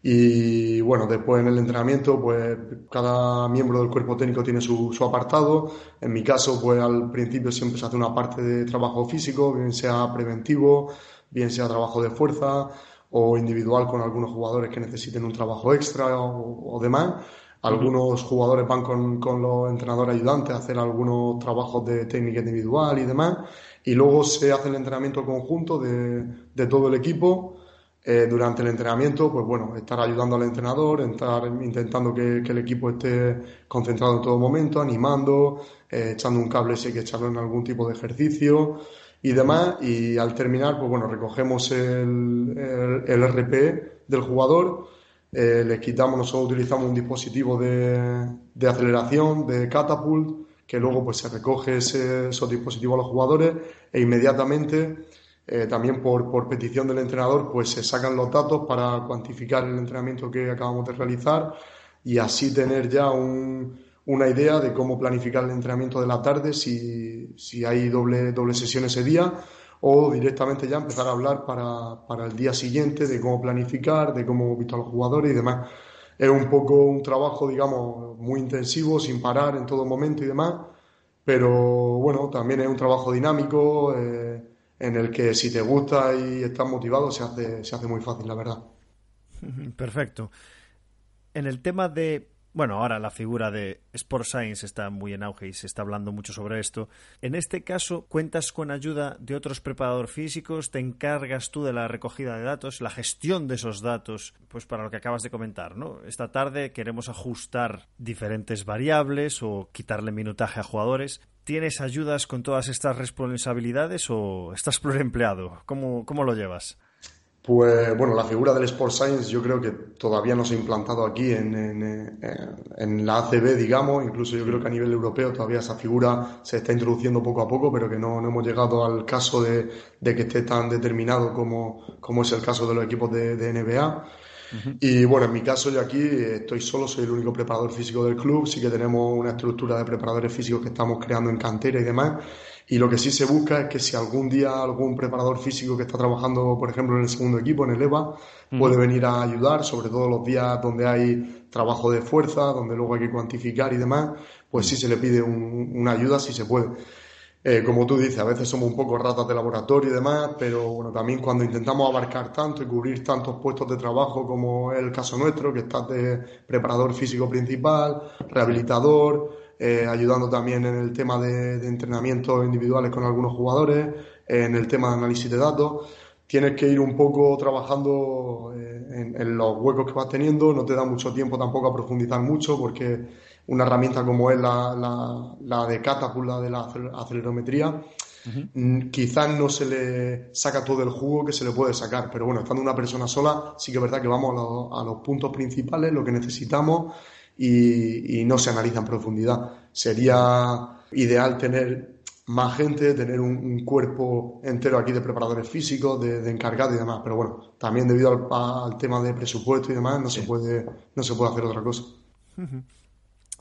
Y 0.03 0.81
bueno, 0.81 1.07
después 1.07 1.43
en 1.43 1.49
el 1.49 1.59
entrenamiento, 1.59 2.19
pues 2.21 2.57
cada 2.91 3.49
miembro 3.49 3.81
del 3.81 3.91
cuerpo 3.91 4.17
técnico 4.17 4.43
tiene 4.43 4.61
su, 4.61 4.93
su, 4.93 5.05
apartado. 5.05 5.71
En 6.01 6.13
mi 6.13 6.23
caso, 6.23 6.59
pues 6.61 6.81
al 6.81 7.11
principio 7.11 7.53
siempre 7.53 7.79
se 7.79 7.87
hace 7.87 7.97
una 7.97 8.15
parte 8.15 8.41
de 8.43 8.65
trabajo 8.65 9.07
físico, 9.07 9.53
bien 9.53 9.73
sea 9.75 10.13
preventivo, 10.15 10.91
bien 11.31 11.51
sea 11.51 11.69
trabajo 11.69 12.03
de 12.03 12.11
fuerza 12.11 12.71
o 13.11 13.37
individual 13.37 13.87
con 13.89 14.01
algunos 14.01 14.31
jugadores 14.31 14.71
que 14.71 14.81
necesiten 14.81 15.25
un 15.25 15.33
trabajo 15.33 15.75
extra 15.75 16.19
o, 16.19 16.77
o 16.77 16.81
demás. 16.81 17.15
Algunos 17.63 18.23
jugadores 18.23 18.67
van 18.67 18.83
con, 18.83 19.21
con, 19.21 19.43
los 19.43 19.71
entrenadores 19.71 20.17
ayudantes 20.17 20.55
a 20.55 20.59
hacer 20.59 20.79
algunos 20.79 21.39
trabajos 21.39 21.85
de 21.85 22.07
técnica 22.07 22.41
individual 22.41 22.99
y 22.99 23.05
demás. 23.05 23.37
Y 23.85 23.95
luego 23.95 24.25
se 24.25 24.53
hace 24.53 24.69
el 24.69 24.75
entrenamiento 24.75 25.25
conjunto 25.25 25.79
de, 25.79 26.25
de 26.55 26.67
todo 26.67 26.89
el 26.89 26.95
equipo. 26.95 27.57
Eh, 28.03 28.27
durante 28.29 28.63
el 28.63 28.69
entrenamiento, 28.69 29.31
pues 29.31 29.45
bueno, 29.45 29.77
estar 29.77 30.01
ayudando 30.01 30.37
al 30.37 30.45
entrenador, 30.45 31.03
estar 31.03 31.47
intentando 31.47 32.15
que, 32.15 32.39
el 32.39 32.59
equipo 32.59 32.91
esté 32.91 33.65
concentrado 33.69 34.17
en 34.17 34.23
todo 34.23 34.39
momento, 34.39 34.81
animando, 34.81 35.61
eh, 35.91 36.13
echando 36.15 36.41
un 36.41 36.49
cable 36.49 36.77
si 36.77 36.89
hay 36.89 36.95
que 36.95 37.01
echarlo 37.01 37.29
en 37.29 37.37
algún 37.37 37.63
tipo 37.63 37.87
de 37.87 37.95
ejercicio 37.95 38.79
y 39.21 39.33
demás. 39.33 39.77
Y 39.83 40.17
al 40.17 40.35
terminar, 40.35 40.79
pues 40.79 40.89
bueno, 40.89 41.07
recogemos 41.09 41.71
el, 41.73 42.57
el, 42.57 43.05
el 43.07 43.23
RP 43.23 44.07
del 44.09 44.21
jugador 44.23 44.89
eh, 45.33 45.63
les 45.65 45.79
quitamos, 45.79 46.19
nosotros 46.19 46.51
utilizamos 46.51 46.89
un 46.89 46.95
dispositivo 46.95 47.57
de, 47.57 48.29
de, 48.53 48.69
aceleración, 48.69 49.47
de 49.47 49.69
catapult, 49.69 50.40
que 50.71 50.79
luego 50.79 51.05
pues 51.05 51.17
se 51.17 51.29
recoge 51.29 51.79
ese, 51.79 52.29
esos 52.29 52.49
dispositivos 52.49 52.95
a 52.95 52.99
los 52.99 53.07
jugadores 53.07 53.55
e 53.93 54.01
inmediatamente, 54.01 54.99
eh, 55.45 55.67
también 55.67 56.01
por, 56.01 56.31
por, 56.31 56.49
petición 56.49 56.87
del 56.87 56.99
entrenador, 56.99 57.51
pues 57.51 57.71
se 57.71 57.83
sacan 57.83 58.15
los 58.15 58.31
datos 58.31 58.69
para 58.69 59.03
cuantificar 59.05 59.65
el 59.65 59.77
entrenamiento 59.77 60.31
que 60.31 60.49
acabamos 60.49 60.87
de 60.87 60.93
realizar 60.93 61.55
y 62.05 62.19
así 62.19 62.55
tener 62.55 62.89
ya 62.89 63.11
un, 63.11 63.81
una 64.07 64.29
idea 64.29 64.61
de 64.61 64.73
cómo 64.73 64.97
planificar 64.97 65.43
el 65.43 65.51
entrenamiento 65.51 66.01
de 66.01 66.07
la 66.07 66.23
tarde, 66.23 66.53
si, 66.53 67.35
si 67.37 67.65
hay 67.65 67.89
doble, 67.89 68.31
doble 68.31 68.55
sesión 68.55 68.85
ese 68.85 69.03
día 69.03 69.33
o 69.81 70.13
directamente 70.13 70.69
ya 70.69 70.77
empezar 70.77 71.09
a 71.09 71.11
hablar 71.11 71.45
para, 71.45 72.07
para 72.07 72.27
el 72.27 72.37
día 72.37 72.55
siguiente 72.55 73.09
de 73.09 73.21
cómo 73.21 73.41
planificar, 73.41 74.15
de 74.15 74.25
cómo 74.25 74.45
hemos 74.45 74.59
visto 74.59 74.77
a 74.77 74.79
los 74.79 74.87
jugadores 74.87 75.33
y 75.33 75.35
demás. 75.35 75.69
Es 76.21 76.29
un 76.29 76.51
poco 76.51 76.75
un 76.75 77.03
trabajo, 77.03 77.49
digamos, 77.49 78.19
muy 78.19 78.41
intensivo, 78.41 79.01
sin 79.01 79.23
parar 79.23 79.57
en 79.57 79.65
todo 79.65 79.87
momento 79.87 80.23
y 80.23 80.27
demás, 80.27 80.55
pero 81.25 81.49
bueno, 81.49 82.29
también 82.29 82.61
es 82.61 82.67
un 82.67 82.77
trabajo 82.77 83.11
dinámico 83.11 83.95
eh, 83.97 84.43
en 84.79 84.97
el 84.97 85.11
que 85.11 85.35
si 85.35 85.51
te 85.51 85.63
gusta 85.63 86.15
y 86.15 86.43
estás 86.43 86.69
motivado 86.69 87.11
se 87.11 87.23
hace, 87.23 87.65
se 87.65 87.75
hace 87.75 87.87
muy 87.87 88.03
fácil, 88.03 88.29
la 88.29 88.35
verdad. 88.35 88.59
Perfecto. 89.77 90.31
En 91.33 91.47
el 91.47 91.63
tema 91.63 91.89
de 91.89 92.29
bueno, 92.53 92.75
ahora 92.75 92.99
la 92.99 93.11
figura 93.11 93.51
de 93.51 93.81
Sport 93.93 94.25
Science 94.25 94.67
está 94.67 94.91
muy 94.91 95.13
en 95.13 95.23
auge 95.23 95.49
y 95.49 95.53
se 95.53 95.67
está 95.67 95.83
hablando 95.83 96.11
mucho 96.11 96.33
sobre 96.33 96.59
esto. 96.59 96.89
En 97.21 97.35
este 97.35 97.63
caso, 97.63 98.07
¿cuentas 98.09 98.53
con 98.53 98.71
ayuda 98.71 99.17
de 99.21 99.37
otros 99.37 99.61
preparadores 99.61 100.11
físicos? 100.11 100.71
¿Te 100.71 100.81
encargas 100.81 101.51
tú 101.51 101.63
de 101.63 101.73
la 101.73 101.87
recogida 101.87 102.37
de 102.37 102.43
datos, 102.43 102.81
la 102.81 102.91
gestión 102.91 103.47
de 103.47 103.55
esos 103.55 103.81
datos? 103.81 104.35
Pues 104.49 104.67
para 104.67 104.83
lo 104.83 104.91
que 104.91 104.97
acabas 104.97 105.23
de 105.23 105.31
comentar, 105.31 105.77
¿no? 105.77 106.01
Esta 106.05 106.33
tarde 106.33 106.73
queremos 106.73 107.09
ajustar 107.09 107.89
diferentes 107.99 108.65
variables 108.65 109.43
o 109.43 109.71
quitarle 109.73 110.11
minutaje 110.11 110.59
a 110.59 110.65
jugadores. 110.65 111.21
¿Tienes 111.45 111.81
ayudas 111.81 112.27
con 112.27 112.43
todas 112.43 112.69
estas 112.69 112.97
responsabilidades 112.97 114.11
o 114.11 114.53
estás 114.55 114.81
pluriempleado? 114.81 115.63
¿Cómo, 115.67 116.05
cómo 116.05 116.25
lo 116.25 116.35
llevas? 116.35 116.79
Pues 117.43 117.97
bueno, 117.97 118.15
la 118.15 118.25
figura 118.25 118.53
del 118.53 118.65
Sport 118.65 118.93
Science 118.93 119.31
yo 119.31 119.43
creo 119.43 119.61
que 119.61 119.71
todavía 119.71 120.35
no 120.35 120.45
se 120.45 120.55
ha 120.55 120.59
implantado 120.59 121.07
aquí 121.07 121.33
en, 121.33 121.55
en, 121.55 122.21
en, 122.77 123.07
la 123.07 123.19
ACB, 123.19 123.57
digamos, 123.57 124.05
incluso 124.05 124.37
yo 124.37 124.45
creo 124.45 124.61
que 124.61 124.67
a 124.67 124.71
nivel 124.71 124.93
europeo 124.93 125.33
todavía 125.33 125.61
esa 125.61 125.75
figura 125.75 126.41
se 126.43 126.59
está 126.59 126.75
introduciendo 126.75 127.23
poco 127.23 127.41
a 127.41 127.49
poco, 127.49 127.73
pero 127.73 127.89
que 127.89 127.99
no, 127.99 128.21
no 128.21 128.29
hemos 128.29 128.47
llegado 128.47 128.85
al 128.85 129.07
caso 129.07 129.43
de, 129.43 129.71
de, 129.99 130.15
que 130.15 130.23
esté 130.23 130.43
tan 130.43 130.69
determinado 130.69 131.33
como, 131.33 131.97
como 131.99 132.23
es 132.23 132.33
el 132.33 132.43
caso 132.43 132.69
de 132.69 132.75
los 132.75 132.85
equipos 132.85 133.11
de, 133.11 133.37
de 133.37 133.53
NBA. 133.55 134.05
Y 134.81 135.05
bueno, 135.05 135.27
en 135.27 135.33
mi 135.33 135.43
caso 135.43 135.71
yo 135.71 135.81
aquí 135.81 136.03
estoy 136.03 136.61
solo, 136.61 136.89
soy 136.89 137.05
el 137.05 137.11
único 137.11 137.33
preparador 137.33 137.73
físico 137.73 138.05
del 138.05 138.17
club, 138.17 138.49
sí 138.49 138.61
que 138.61 138.69
tenemos 138.69 139.17
una 139.17 139.31
estructura 139.31 139.79
de 139.79 139.85
preparadores 139.85 140.33
físicos 140.33 140.61
que 140.61 140.69
estamos 140.69 140.99
creando 141.05 141.31
en 141.31 141.37
cantera 141.37 141.81
y 141.81 141.85
demás. 141.85 142.25
Y 142.71 142.79
lo 142.79 142.89
que 142.89 142.99
sí 142.99 143.11
se 143.11 143.25
busca 143.25 143.63
es 143.63 143.69
que 143.69 143.81
si 143.81 143.97
algún 143.97 144.29
día 144.29 144.63
algún 144.63 144.95
preparador 144.95 145.39
físico 145.39 145.77
que 145.77 145.83
está 145.83 145.99
trabajando, 145.99 146.57
por 146.57 146.71
ejemplo, 146.71 146.97
en 146.97 147.03
el 147.03 147.09
segundo 147.09 147.41
equipo, 147.41 147.65
en 147.65 147.73
el 147.73 147.83
EVA, 147.83 148.15
puede 148.57 148.77
venir 148.77 149.05
a 149.07 149.23
ayudar, 149.23 149.65
sobre 149.65 149.89
todo 149.89 150.09
los 150.09 150.25
días 150.25 150.63
donde 150.63 150.87
hay 150.87 151.47
trabajo 151.51 151.91
de 151.91 152.01
fuerza, 152.01 152.43
donde 152.43 152.77
luego 152.77 152.95
hay 152.95 153.01
que 153.01 153.11
cuantificar 153.11 153.73
y 153.73 153.77
demás, 153.77 154.13
pues 154.49 154.67
sí 154.67 154.77
se 154.77 154.87
le 154.87 154.99
pide 154.99 155.21
una 155.21 155.91
ayuda 155.91 156.21
si 156.21 156.33
se 156.33 156.45
puede. 156.45 156.69
Eh, 157.43 157.65
como 157.67 157.87
tú 157.87 157.99
dices, 157.99 158.21
a 158.21 158.25
veces 158.25 158.49
somos 158.49 158.71
un 158.71 158.77
poco 158.77 158.97
ratas 158.99 159.27
de 159.27 159.35
laboratorio 159.35 159.91
y 159.91 159.95
demás, 159.95 160.31
pero 160.39 160.69
bueno, 160.69 160.93
también 160.93 161.19
cuando 161.21 161.43
intentamos 161.43 161.91
abarcar 161.91 162.33
tanto 162.33 162.63
y 162.63 162.67
cubrir 162.67 163.03
tantos 163.03 163.41
puestos 163.43 163.67
de 163.69 163.79
trabajo 163.79 164.25
como 164.29 164.73
es 164.73 164.79
el 164.79 164.93
caso 164.93 165.19
nuestro, 165.19 165.53
que 165.53 165.61
estás 165.61 165.89
de 165.89 166.19
preparador 166.47 166.95
físico 166.95 167.29
principal, 167.29 168.01
rehabilitador, 168.29 169.40
eh, 169.63 169.87
ayudando 169.87 170.31
también 170.31 170.65
en 170.65 170.75
el 170.75 170.91
tema 170.91 171.21
de, 171.21 171.59
de 171.59 171.69
entrenamientos 171.69 172.43
individuales 172.47 172.91
con 172.91 173.05
algunos 173.05 173.37
jugadores, 173.37 173.89
en 174.27 174.55
el 174.55 174.67
tema 174.67 174.89
de 174.89 174.95
análisis 174.95 175.31
de 175.31 175.37
datos, 175.37 175.87
tienes 176.27 176.57
que 176.57 176.67
ir 176.67 176.81
un 176.81 176.97
poco 176.97 177.37
trabajando 177.37 178.55
eh, 178.57 178.87
en, 178.91 179.21
en, 179.21 179.37
los 179.37 179.59
huecos 179.59 179.85
que 179.85 179.93
vas 179.93 180.09
teniendo, 180.09 180.55
no 180.55 180.65
te 180.65 180.75
da 180.75 180.85
mucho 180.85 181.13
tiempo 181.13 181.37
tampoco 181.37 181.69
a 181.69 181.75
profundizar 181.75 182.21
mucho 182.21 182.59
porque 182.59 183.07
una 183.49 183.67
herramienta 183.67 184.03
como 184.03 184.31
es 184.31 184.41
la, 184.41 184.75
la, 184.75 185.37
la 185.43 185.67
de 185.67 185.83
Catapult, 185.83 186.27
la 186.27 186.41
de 186.41 186.49
la 186.49 186.61
acelerometría, 186.95 187.69
uh-huh. 187.69 188.91
quizás 188.91 189.37
no 189.37 189.49
se 189.51 189.67
le 189.67 190.35
saca 190.35 190.65
todo 190.65 190.83
el 190.85 190.91
jugo 190.91 191.27
que 191.27 191.33
se 191.33 191.45
le 191.45 191.51
puede 191.51 191.75
sacar, 191.75 192.09
pero 192.11 192.25
bueno, 192.25 192.41
estando 192.41 192.63
una 192.63 192.75
persona 192.75 193.07
sola, 193.07 193.55
sí 193.59 193.73
que 193.73 193.79
es 193.79 193.83
verdad 193.83 194.01
que 194.01 194.09
vamos 194.09 194.31
a, 194.31 194.35
lo, 194.35 194.81
a 194.81 194.85
los 194.85 195.03
puntos 195.03 195.31
principales, 195.31 195.93
lo 195.93 196.03
que 196.03 196.13
necesitamos 196.13 196.95
y, 197.43 198.21
y 198.21 198.25
no 198.27 198.37
se 198.37 198.51
analiza 198.51 198.81
en 198.81 198.85
profundidad. 198.85 199.53
Sería 199.73 200.77
ideal 200.93 201.39
tener 201.39 202.01
más 202.27 202.55
gente, 202.55 202.93
tener 202.93 203.19
un, 203.19 203.35
un, 203.39 203.65
cuerpo 203.65 204.43
entero 204.45 204.77
aquí 204.77 204.93
de 204.93 205.01
preparadores 205.01 205.49
físicos, 205.49 205.99
de, 206.03 206.21
de 206.21 206.31
encargados 206.31 206.75
y 206.75 206.79
demás. 206.79 207.01
Pero 207.03 207.17
bueno, 207.17 207.55
también 207.59 207.89
debido 207.89 208.11
al, 208.11 208.73
al, 208.73 208.77
tema 208.77 209.03
de 209.03 209.15
presupuesto 209.15 209.73
y 209.73 209.75
demás, 209.75 210.03
no 210.03 210.11
sí. 210.11 210.21
se 210.21 210.27
puede, 210.27 210.67
no 210.95 211.03
se 211.03 211.15
puede 211.15 211.31
hacer 211.31 211.45
otra 211.45 211.63
cosa. 211.63 211.83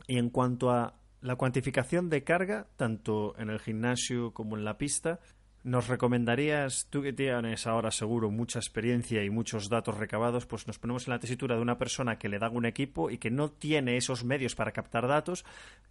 Y 0.08 0.18
en 0.18 0.30
cuanto 0.30 0.72
a 0.72 0.94
la 1.20 1.36
cuantificación 1.36 2.10
de 2.10 2.24
carga, 2.24 2.68
tanto 2.78 3.38
en 3.38 3.50
el 3.50 3.60
gimnasio 3.60 4.32
como 4.34 4.56
en 4.56 4.64
la 4.64 4.78
pista, 4.78 5.20
¿nos 5.64 5.88
recomendarías, 5.88 6.88
tú 6.90 7.02
que 7.02 7.14
tienes 7.14 7.68
ahora 7.68 7.92
seguro 7.92 8.32
mucha 8.32 8.60
experiencia 8.60 9.24
y 9.24 9.30
muchos 9.30 9.70
datos 9.70 9.98
recabados, 9.98 10.46
pues 10.46 10.68
nos 10.68 10.80
ponemos 10.80 11.08
en 11.08 11.14
la 11.14 11.20
tesitura 11.20 11.56
de 11.56 11.62
una 11.62 11.78
persona 11.78 12.18
que 12.18 12.30
le 12.30 12.40
da 12.40 12.50
un 12.50 12.66
equipo 12.66 13.10
y 13.10 13.18
que 13.18 13.32
no 13.32 13.50
tiene 13.50 13.98
esos 13.98 14.24
medios 14.24 14.56
para 14.56 14.72
captar 14.72 15.08
datos? 15.08 15.46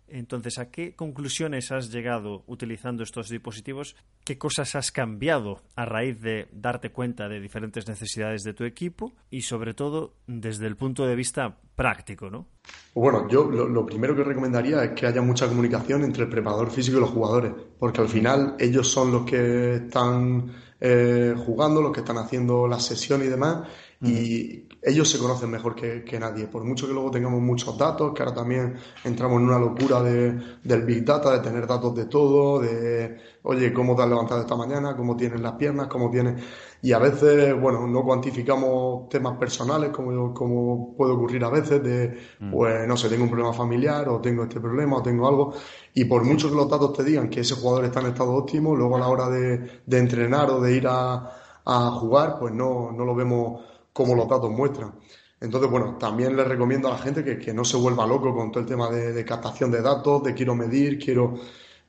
Entonces, 0.08 0.58
¿a 0.58 0.70
qué 0.70 0.94
conclusiones 0.94 1.70
has 1.70 1.92
llegado 1.92 2.44
utilizando 2.46 3.02
estos 3.02 3.28
dispositivos? 3.28 3.94
¿Qué 4.24 4.38
cosas 4.38 4.74
has 4.74 4.90
cambiado 4.90 5.62
a 5.76 5.84
raíz 5.84 6.20
de 6.20 6.48
darte 6.52 6.90
cuenta 6.90 7.28
de 7.28 7.40
diferentes 7.40 7.86
necesidades 7.88 8.42
de 8.42 8.54
tu 8.54 8.64
equipo? 8.64 9.12
Y 9.30 9.42
sobre 9.42 9.74
todo, 9.74 10.14
desde 10.26 10.66
el 10.66 10.76
punto 10.76 11.06
de 11.06 11.14
vista 11.14 11.58
práctico, 11.78 12.28
¿no? 12.28 12.48
Bueno, 12.92 13.28
yo 13.28 13.44
lo, 13.44 13.86
primero 13.86 14.16
que 14.16 14.24
recomendaría 14.24 14.82
es 14.82 14.90
que 14.90 15.06
haya 15.06 15.22
mucha 15.22 15.46
comunicación 15.46 16.02
entre 16.02 16.24
el 16.24 16.28
preparador 16.28 16.72
físico 16.72 16.98
y 16.98 17.00
los 17.00 17.10
jugadores, 17.10 17.52
porque 17.78 18.00
al 18.00 18.08
final 18.08 18.56
ellos 18.58 18.88
son 18.88 19.12
los 19.12 19.24
que 19.24 19.76
están 19.76 20.50
eh, 20.80 21.36
jugando, 21.36 21.80
los 21.80 21.92
que 21.92 22.00
están 22.00 22.18
haciendo 22.18 22.66
las 22.66 22.84
sesiones 22.84 23.28
y 23.28 23.30
demás, 23.30 23.68
y 24.00 24.68
ellos 24.80 25.10
se 25.10 25.18
conocen 25.18 25.50
mejor 25.50 25.74
que, 25.74 26.18
nadie. 26.20 26.46
Por 26.46 26.64
mucho 26.64 26.86
que 26.86 26.92
luego 26.92 27.10
tengamos 27.10 27.40
muchos 27.40 27.76
datos, 27.76 28.12
que 28.14 28.22
ahora 28.22 28.34
también 28.34 28.76
entramos 29.02 29.40
en 29.40 29.48
una 29.48 29.58
locura 29.58 30.00
de, 30.02 30.38
del 30.62 30.82
Big 30.82 31.04
Data, 31.04 31.32
de 31.32 31.40
tener 31.40 31.66
datos 31.66 31.94
de 31.96 32.06
todo, 32.06 32.60
de, 32.60 33.18
oye, 33.42 33.72
cómo 33.72 33.96
te 33.96 34.02
has 34.02 34.08
levantado 34.08 34.40
esta 34.40 34.54
mañana, 34.54 34.96
cómo 34.96 35.16
tienes 35.16 35.40
las 35.40 35.52
piernas, 35.54 35.88
cómo 35.88 36.10
tienes... 36.10 36.40
Y 36.80 36.92
a 36.92 37.00
veces, 37.00 37.60
bueno, 37.60 37.88
no 37.88 38.04
cuantificamos 38.04 39.08
temas 39.08 39.36
personales, 39.36 39.90
como, 39.90 40.32
como 40.32 40.94
puede 40.96 41.12
ocurrir 41.12 41.42
a 41.42 41.50
veces, 41.50 41.82
de, 41.82 42.16
mm. 42.38 42.52
pues, 42.52 42.86
no 42.86 42.96
sé, 42.96 43.08
tengo 43.08 43.24
un 43.24 43.30
problema 43.30 43.52
familiar, 43.52 44.08
o 44.08 44.20
tengo 44.20 44.44
este 44.44 44.60
problema, 44.60 44.98
o 44.98 45.02
tengo 45.02 45.26
algo. 45.26 45.54
Y 45.94 46.04
por 46.04 46.22
mucho 46.22 46.48
que 46.48 46.54
los 46.54 46.70
datos 46.70 46.92
te 46.92 47.02
digan 47.02 47.28
que 47.28 47.40
ese 47.40 47.56
jugador 47.56 47.86
está 47.86 47.98
en 47.98 48.06
estado 48.06 48.32
óptimo, 48.32 48.76
luego 48.76 48.94
a 48.94 49.00
la 49.00 49.08
hora 49.08 49.28
de, 49.28 49.82
de 49.84 49.98
entrenar 49.98 50.50
o 50.50 50.60
de 50.60 50.76
ir 50.76 50.86
a, 50.86 51.32
a 51.64 51.90
jugar, 51.90 52.36
pues 52.38 52.54
no, 52.54 52.92
no 52.92 53.04
lo 53.04 53.14
vemos 53.16 53.60
como 53.98 54.14
los 54.14 54.28
datos 54.28 54.48
muestran. 54.48 54.94
Entonces, 55.40 55.68
bueno, 55.68 55.96
también 55.98 56.36
les 56.36 56.46
recomiendo 56.46 56.86
a 56.86 56.92
la 56.92 56.98
gente 56.98 57.24
que, 57.24 57.52
no 57.52 57.64
se 57.64 57.76
vuelva 57.76 58.06
loco 58.06 58.32
con 58.32 58.52
todo 58.52 58.60
el 58.60 58.68
tema 58.68 58.88
de, 58.88 59.24
captación 59.24 59.72
de 59.72 59.82
datos, 59.82 60.22
de 60.22 60.34
quiero 60.34 60.54
medir, 60.54 61.00
quiero... 61.00 61.34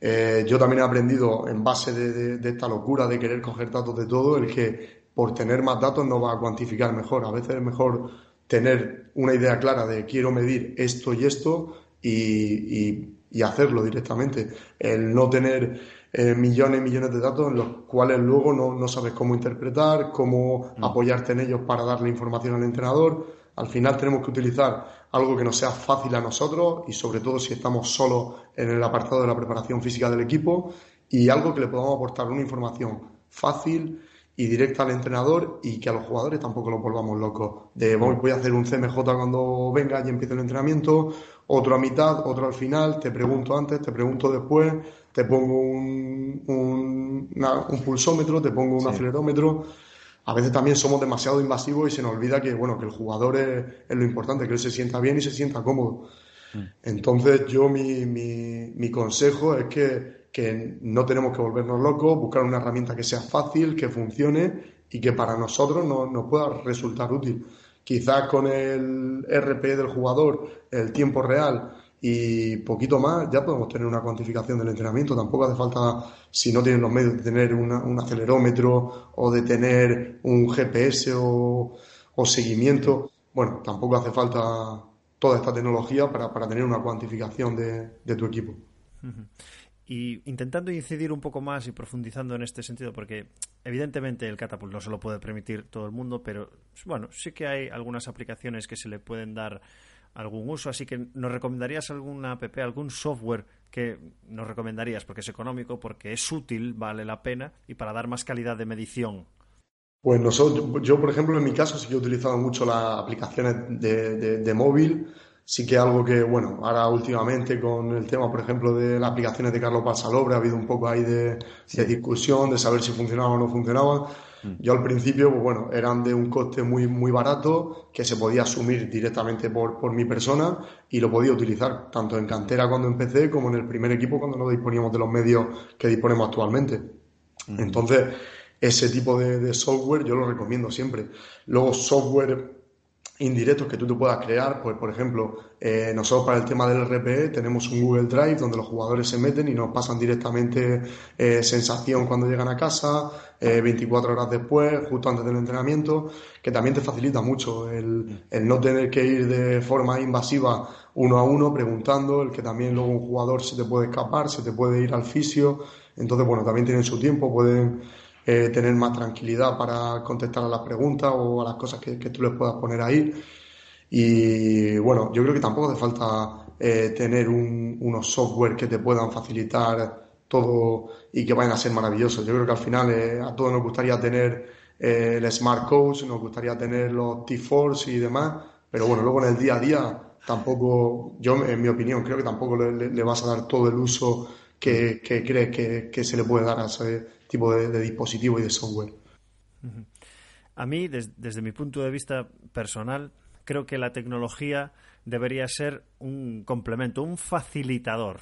Eh, 0.02 0.44
yo 0.48 0.58
también 0.58 0.82
he 0.82 0.86
aprendido 0.86 1.48
en 1.48 1.64
base 1.64 1.94
de, 1.94 2.50
esta 2.50 2.68
locura 2.68 3.06
de 3.06 3.20
querer 3.20 3.42
coger 3.44 3.70
datos 3.70 3.96
de 3.96 4.08
todo, 4.08 4.38
el 4.38 4.48
que 4.48 5.04
por 5.14 5.36
tener 5.36 5.62
más 5.62 5.80
datos 5.80 6.04
no 6.04 6.20
va 6.20 6.34
a 6.34 6.40
cuantificar 6.40 6.94
mejor. 6.94 7.26
A 7.26 7.32
veces 7.32 7.58
es 7.58 7.62
mejor 7.62 8.10
tener 8.48 9.12
una 9.14 9.36
idea 9.36 9.60
clara 9.60 9.86
de 9.86 10.06
quiero 10.06 10.32
medir 10.32 10.74
esto 10.78 11.14
y 11.14 11.26
esto 11.26 11.76
y, 12.02 13.08
y 13.30 13.42
hacerlo 13.44 13.84
directamente. 13.84 14.50
El 14.80 15.14
no 15.14 15.30
tener 15.30 15.80
eh, 16.12 16.34
millones 16.36 16.80
y 16.80 16.84
millones 16.84 17.12
de 17.12 17.20
datos 17.20 17.48
en 17.48 17.58
los 17.58 17.68
cuales 17.88 18.20
luego 18.20 18.52
no, 18.54 18.74
no 18.74 18.88
sabes 18.88 19.14
cómo 19.14 19.36
interpretar, 19.36 20.12
cómo 20.12 20.74
mm. 20.78 20.84
apoyarte 20.84 21.34
en 21.34 21.42
ellos 21.42 21.62
para 21.68 21.84
darle 21.84 22.10
información 22.10 22.56
al 22.56 22.64
entrenador. 22.64 23.28
Al 23.56 23.68
final 23.68 23.98
tenemos 23.98 24.24
que 24.24 24.32
utilizar 24.32 25.08
algo 25.12 25.36
que 25.36 25.44
nos 25.44 25.58
sea 25.58 25.72
fácil 25.72 26.16
a 26.16 26.22
nosotros 26.22 26.84
y 26.88 26.94
sobre 26.94 27.20
todo 27.20 27.40
si 27.40 27.54
estamos 27.54 27.90
solos 27.90 28.36
en 28.56 28.70
el 28.70 28.84
apartado 28.84 29.22
de 29.22 29.28
la 29.28 29.36
preparación 29.36 29.82
física 29.82 30.10
del 30.10 30.22
equipo 30.22 30.74
y 31.10 31.30
algo 31.30 31.54
que 31.54 31.62
le 31.62 31.68
podamos 31.68 31.96
aportar 31.96 32.28
una 32.28 32.42
información 32.42 33.02
fácil 33.30 34.02
y 34.36 34.48
directa 34.48 34.84
al 34.84 34.92
entrenador 34.92 35.60
y 35.64 35.82
que 35.82 35.90
a 35.90 35.92
los 35.92 36.06
jugadores 36.06 36.40
tampoco 36.40 36.72
los 36.72 36.82
volvamos 36.82 37.20
locos. 37.20 37.64
De 37.76 37.98
voy 37.98 38.32
a 38.32 38.36
hacer 38.36 38.54
un 38.54 38.64
CMJ 38.64 38.96
cuando 39.04 39.72
venga 39.74 40.02
y 40.06 40.08
empiece 40.08 40.34
el 40.34 40.40
entrenamiento, 40.40 41.10
otro 41.48 41.76
a 41.76 41.78
mitad, 41.78 42.26
otro 42.26 42.48
al 42.48 42.54
final, 42.54 43.02
te 43.02 43.12
pregunto 43.12 43.58
antes, 43.58 43.82
te 43.82 43.92
pregunto 43.92 44.32
después, 44.32 44.74
te 45.20 45.26
pongo 45.26 45.60
un, 45.60 46.44
un, 46.48 47.82
pulsómetro, 47.84 48.42
te 48.42 48.52
pongo 48.52 48.78
un 48.78 48.88
acelerómetro. 48.88 49.66
A 50.24 50.34
veces 50.34 50.50
también 50.50 50.78
somos 50.78 51.02
demasiado 51.02 51.42
invasivos 51.42 51.92
y 51.92 51.96
se 51.98 52.02
nos 52.02 52.14
olvida 52.14 52.40
que, 52.40 52.54
bueno, 52.54 52.78
que 52.78 52.86
el 52.86 52.92
jugador 52.92 53.36
es, 53.36 53.98
lo 53.98 54.06
importante, 54.06 54.48
que 54.48 54.54
él 54.54 54.60
se 54.60 54.72
sienta 54.72 55.02
bien 55.02 55.18
y 55.18 55.22
se 55.22 55.32
sienta 55.32 55.62
cómodo. 55.62 56.08
Mm. 56.54 56.60
Entonces, 56.84 57.48
yo 57.48 57.68
mi, 57.68 58.06
mi, 58.06 58.72
mi 58.74 58.90
consejo 58.90 59.56
es 59.56 59.66
que, 59.66 60.28
que 60.32 60.78
no 60.80 61.06
tenemos 61.06 61.36
que 61.36 61.42
volvernos 61.42 61.82
locos, 61.82 62.18
buscar 62.18 62.44
una 62.44 62.58
herramienta 62.58 62.96
que 62.96 63.04
sea 63.04 63.20
fácil, 63.20 63.76
que 63.76 63.90
funcione 63.90 64.86
y 64.90 65.02
que 65.02 65.12
para 65.12 65.38
nosotros 65.38 65.84
nos 65.84 66.10
no 66.10 66.30
pueda 66.30 66.62
resultar 66.64 67.12
útil. 67.12 67.46
Quizás 67.84 68.30
con 68.30 68.48
el 68.48 69.26
RP 69.30 69.76
del 69.76 69.88
jugador, 69.88 70.48
el 70.72 70.94
tiempo 70.94 71.22
real 71.22 71.74
y 72.02 72.58
poquito 72.58 73.00
más, 73.00 73.30
ya 73.30 73.44
podemos 73.44 73.68
tener 73.68 73.86
una 73.86 74.02
cuantificación 74.02 74.58
del 74.60 74.70
entrenamiento. 74.70 75.16
Tampoco 75.16 75.46
hace 75.46 75.56
falta, 75.56 76.06
si 76.32 76.54
no 76.54 76.64
tienen 76.64 76.82
los 76.82 76.92
medios, 76.92 77.18
de 77.18 77.24
tener 77.24 77.54
un 77.54 78.00
acelerómetro 78.00 79.12
o 79.16 79.32
de 79.32 79.42
tener 79.42 80.20
un 80.24 80.50
GPS 80.50 81.12
o, 81.16 81.78
seguimiento. 82.24 83.12
Bueno, 83.34 83.62
tampoco 83.64 83.98
hace 83.98 84.12
falta 84.12 84.82
toda 85.18 85.38
esta 85.38 85.54
tecnología 85.54 86.10
para, 86.10 86.48
tener 86.48 86.64
una 86.64 86.82
cuantificación 86.82 87.56
de, 87.56 88.16
tu 88.16 88.26
equipo. 88.26 88.56
Y 89.86 90.22
intentando 90.30 90.72
incidir 90.72 91.12
un 91.12 91.20
poco 91.20 91.42
más 91.42 91.68
y 91.68 91.72
profundizando 91.72 92.36
en 92.36 92.44
este 92.44 92.64
sentido, 92.64 92.94
porque 92.94 93.28
evidentemente 93.66 94.28
el 94.28 94.38
Catapult 94.38 94.72
no 94.72 94.80
se 94.80 94.90
lo 94.90 95.00
puede 95.00 95.20
permitir 95.20 95.64
todo 95.64 95.86
el 95.86 95.92
mundo, 95.92 96.22
pero 96.24 96.50
bueno, 96.86 97.10
sí 97.12 97.32
que 97.32 97.48
hay 97.48 97.70
algunas 97.70 98.08
aplicaciones 98.08 98.68
que 98.68 98.76
se 98.78 98.88
le 98.88 99.00
pueden 99.00 99.34
dar 99.34 99.62
algún 100.14 100.50
uso, 100.50 100.70
así 100.70 100.86
que 100.86 101.08
¿nos 101.14 101.32
recomendarías 101.32 101.90
alguna 101.92 102.34
app, 102.34 102.58
algún 102.58 102.90
software 102.90 103.46
que 103.72 104.00
nos 104.28 104.48
recomendarías 104.48 105.06
porque 105.06 105.22
es 105.22 105.30
económico, 105.30 105.80
porque 105.80 106.12
es 106.12 106.32
útil, 106.32 106.74
vale 106.74 107.06
la 107.06 107.22
pena 107.22 107.54
y 107.68 107.76
para 107.76 107.94
dar 107.94 108.08
más 108.08 108.24
calidad 108.24 108.58
de 108.58 108.66
medición? 108.66 109.26
Pues 110.02 110.22
nosotros, 110.22 110.82
yo, 110.82 111.00
por 111.00 111.10
ejemplo, 111.10 111.38
en 111.38 111.44
mi 111.44 111.52
caso 111.52 111.78
sí 111.78 111.88
que 111.88 111.94
he 111.94 111.98
utilizado 111.98 112.38
mucho 112.38 112.66
las 112.66 113.00
aplicaciones 113.00 113.82
de, 113.82 114.38
de, 114.40 114.54
móvil. 114.54 115.14
Sí 115.44 115.66
que 115.66 115.78
algo 115.78 116.06
que, 116.06 116.24
bueno, 116.24 116.60
ahora 116.64 116.88
últimamente 116.88 117.60
con 117.60 117.98
el 117.98 118.06
tema, 118.06 118.32
por 118.32 118.40
ejemplo, 118.40 118.74
de 118.76 119.00
las 119.00 119.12
aplicaciones 119.12 119.52
de 119.52 119.60
Carlos 119.60 119.84
Pasalobre, 119.84 120.36
ha 120.36 120.38
habido 120.38 120.56
un 120.56 120.66
poco 120.66 120.88
ahí 120.88 121.02
de, 121.02 121.38
de 121.74 121.86
discusión, 121.86 122.50
de 122.50 122.58
saber 122.58 122.82
si 122.82 122.92
funcionaban 122.92 123.34
o 123.34 123.40
no 123.40 123.50
funcionaban. 123.50 124.04
Mm. 124.44 124.54
Yo 124.60 124.74
al 124.74 124.84
principio, 124.84 125.30
pues 125.30 125.42
bueno, 125.42 125.70
eran 125.74 126.04
de 126.04 126.14
un 126.14 126.30
coste 126.30 126.64
muy, 126.64 126.88
muy 126.88 127.12
barato 127.12 127.90
que 127.94 128.04
se 128.04 128.16
podía 128.16 128.44
asumir 128.44 128.90
directamente 128.90 129.50
por, 129.50 129.80
por 129.80 129.92
mi 129.92 130.06
persona 130.06 130.58
y 130.90 131.00
lo 131.00 131.12
podía 131.12 131.32
utilizar 131.32 131.90
tanto 131.92 132.18
en 132.18 132.26
cantera 132.26 132.70
cuando 132.70 132.88
empecé 132.88 133.30
como 133.30 133.50
en 133.50 133.56
el 133.56 133.68
primer 133.68 133.92
equipo 133.92 134.20
cuando 134.20 134.38
no 134.38 134.50
disponíamos 134.50 134.92
de 134.92 135.00
los 135.00 135.10
medios 135.10 135.46
que 135.78 135.88
disponemos 135.88 136.30
actualmente. 136.30 136.80
Mm. 137.48 137.60
Entonces, 137.60 138.16
ese 138.62 138.90
tipo 138.90 139.18
de, 139.18 139.40
de 139.40 139.54
software 139.54 140.04
yo 140.04 140.16
lo 140.16 140.28
recomiendo 140.28 140.70
siempre. 140.70 141.08
Luego, 141.48 141.74
software 141.74 142.59
indirectos 143.20 143.68
que 143.68 143.78
tú 143.78 143.86
te 143.86 143.94
puedas 143.94 144.26
crear. 144.26 144.62
Pues, 144.62 144.78
por 144.78 144.90
ejemplo, 144.90 145.38
eh, 145.60 145.92
nosotros 145.94 146.26
para 146.26 146.38
el 146.38 146.46
tema 146.46 146.68
del 146.68 146.86
RPE 146.86 147.30
tenemos 147.30 147.70
un 147.70 147.82
Google 147.82 148.04
Drive 148.04 148.36
donde 148.36 148.58
los 148.58 148.68
jugadores 148.68 149.08
se 149.08 149.18
meten 149.18 149.48
y 149.48 149.54
nos 149.54 149.72
pasan 149.72 150.00
directamente 150.00 150.82
eh, 151.18 151.44
sensación 151.44 152.08
cuando 152.08 152.28
llegan 152.28 152.48
a 152.48 152.56
casa, 152.56 153.12
24 153.42 154.10
eh, 154.10 154.14
horas 154.14 154.30
después, 154.30 154.88
justo 154.90 155.10
antes 155.10 155.26
del 155.26 155.36
entrenamiento, 155.36 156.12
que 156.42 156.52
también 156.52 156.74
te 156.74 156.82
facilita 156.82 157.22
mucho 157.22 157.70
el, 157.70 158.26
el, 158.30 158.48
no 158.48 158.60
tener 158.60 158.90
que 158.90 159.06
ir 159.06 159.28
de 159.28 159.62
forma 159.62 160.00
invasiva 160.00 160.70
uno 160.96 161.18
a 161.18 161.24
uno 161.24 161.54
preguntando, 161.54 162.22
el 162.22 162.32
que 162.32 162.42
también 162.42 162.74
luego 162.74 162.90
un 162.90 163.00
jugador 163.00 163.44
se 163.44 163.56
te 163.56 163.64
puede 163.64 163.88
escapar, 163.88 164.30
se 164.30 164.42
te 164.42 164.52
puede 164.52 164.82
ir 164.82 164.94
al 164.94 165.04
fisio. 165.04 165.60
Entonces, 165.96 166.26
bueno, 166.26 166.44
también 166.44 166.66
tienen 166.66 166.84
su 166.84 166.98
tiempo, 167.00 167.34
pueden 167.34 167.82
eh, 168.32 168.50
tener 168.50 168.76
más 168.76 168.94
tranquilidad 168.94 169.58
para 169.58 170.04
contestar 170.04 170.44
a 170.44 170.48
las 170.48 170.60
preguntas 170.60 171.12
o 171.16 171.42
a 171.42 171.46
las 171.46 171.56
cosas 171.56 171.80
que, 171.80 171.96
tú 171.96 172.22
les 172.22 172.34
puedas 172.34 172.58
poner 172.58 172.80
ahí. 172.80 173.12
Y 173.90 174.78
bueno, 174.78 175.12
yo 175.12 175.24
creo 175.24 175.34
que 175.34 175.40
tampoco 175.40 175.72
hace 175.72 175.80
falta 175.80 176.46
eh, 176.60 176.94
tener 176.96 177.28
unos 177.28 178.06
software 178.06 178.56
que 178.56 178.68
te 178.68 178.78
puedan 178.78 179.12
facilitar 179.12 180.12
todo 180.28 180.90
y 181.12 181.26
que 181.26 181.34
vayan 181.34 181.54
a 181.54 181.58
ser 181.58 181.72
maravillosos. 181.72 182.24
Yo 182.24 182.34
creo 182.34 182.46
que 182.46 182.52
al 182.52 182.60
final 182.60 182.92
eh, 182.92 183.20
a 183.20 183.36
todos 183.36 183.52
nos 183.52 183.64
gustaría 183.64 184.00
tener 184.00 184.48
el 184.78 185.32
Smart 185.32 185.68
Coach, 185.68 186.04
nos 186.04 186.22
gustaría 186.22 186.56
tener 186.56 186.92
los 186.92 187.26
T-Force 187.26 187.92
y 187.92 187.98
demás, 187.98 188.44
pero 188.70 188.86
bueno, 188.86 189.02
luego 189.02 189.24
en 189.24 189.30
el 189.30 189.40
día 189.40 189.56
a 189.56 189.60
día 189.60 190.04
tampoco, 190.28 191.18
yo 191.20 191.44
en 191.48 191.60
mi 191.60 191.68
opinión, 191.68 192.04
creo 192.04 192.18
que 192.18 192.24
tampoco 192.24 192.58
le, 192.58 193.04
vas 193.04 193.24
a 193.24 193.28
dar 193.28 193.48
todo 193.48 193.70
el 193.70 193.76
uso 193.76 194.30
que, 194.60 195.02
crees 195.04 195.50
que, 195.50 195.90
que, 195.92 196.04
se 196.04 196.16
le 196.16 196.24
puede 196.24 196.46
dar 196.46 196.60
a 196.60 196.68
ese, 196.68 197.19
tipo 197.30 197.56
de, 197.56 197.80
dispositivo 197.80 198.40
y 198.40 198.44
de 198.44 198.50
software. 198.50 198.94
A 200.56 200.66
mí, 200.66 200.88
desde 200.90 201.42
mi 201.42 201.52
punto 201.54 201.82
de 201.82 201.92
vista 201.92 202.28
personal, 202.52 203.14
creo 203.46 203.66
que 203.66 203.78
la 203.78 203.94
tecnología 203.94 204.74
debería 205.06 205.48
ser 205.48 205.84
un 206.00 206.44
complemento, 206.44 207.04
un 207.04 207.18
facilitador. 207.18 208.22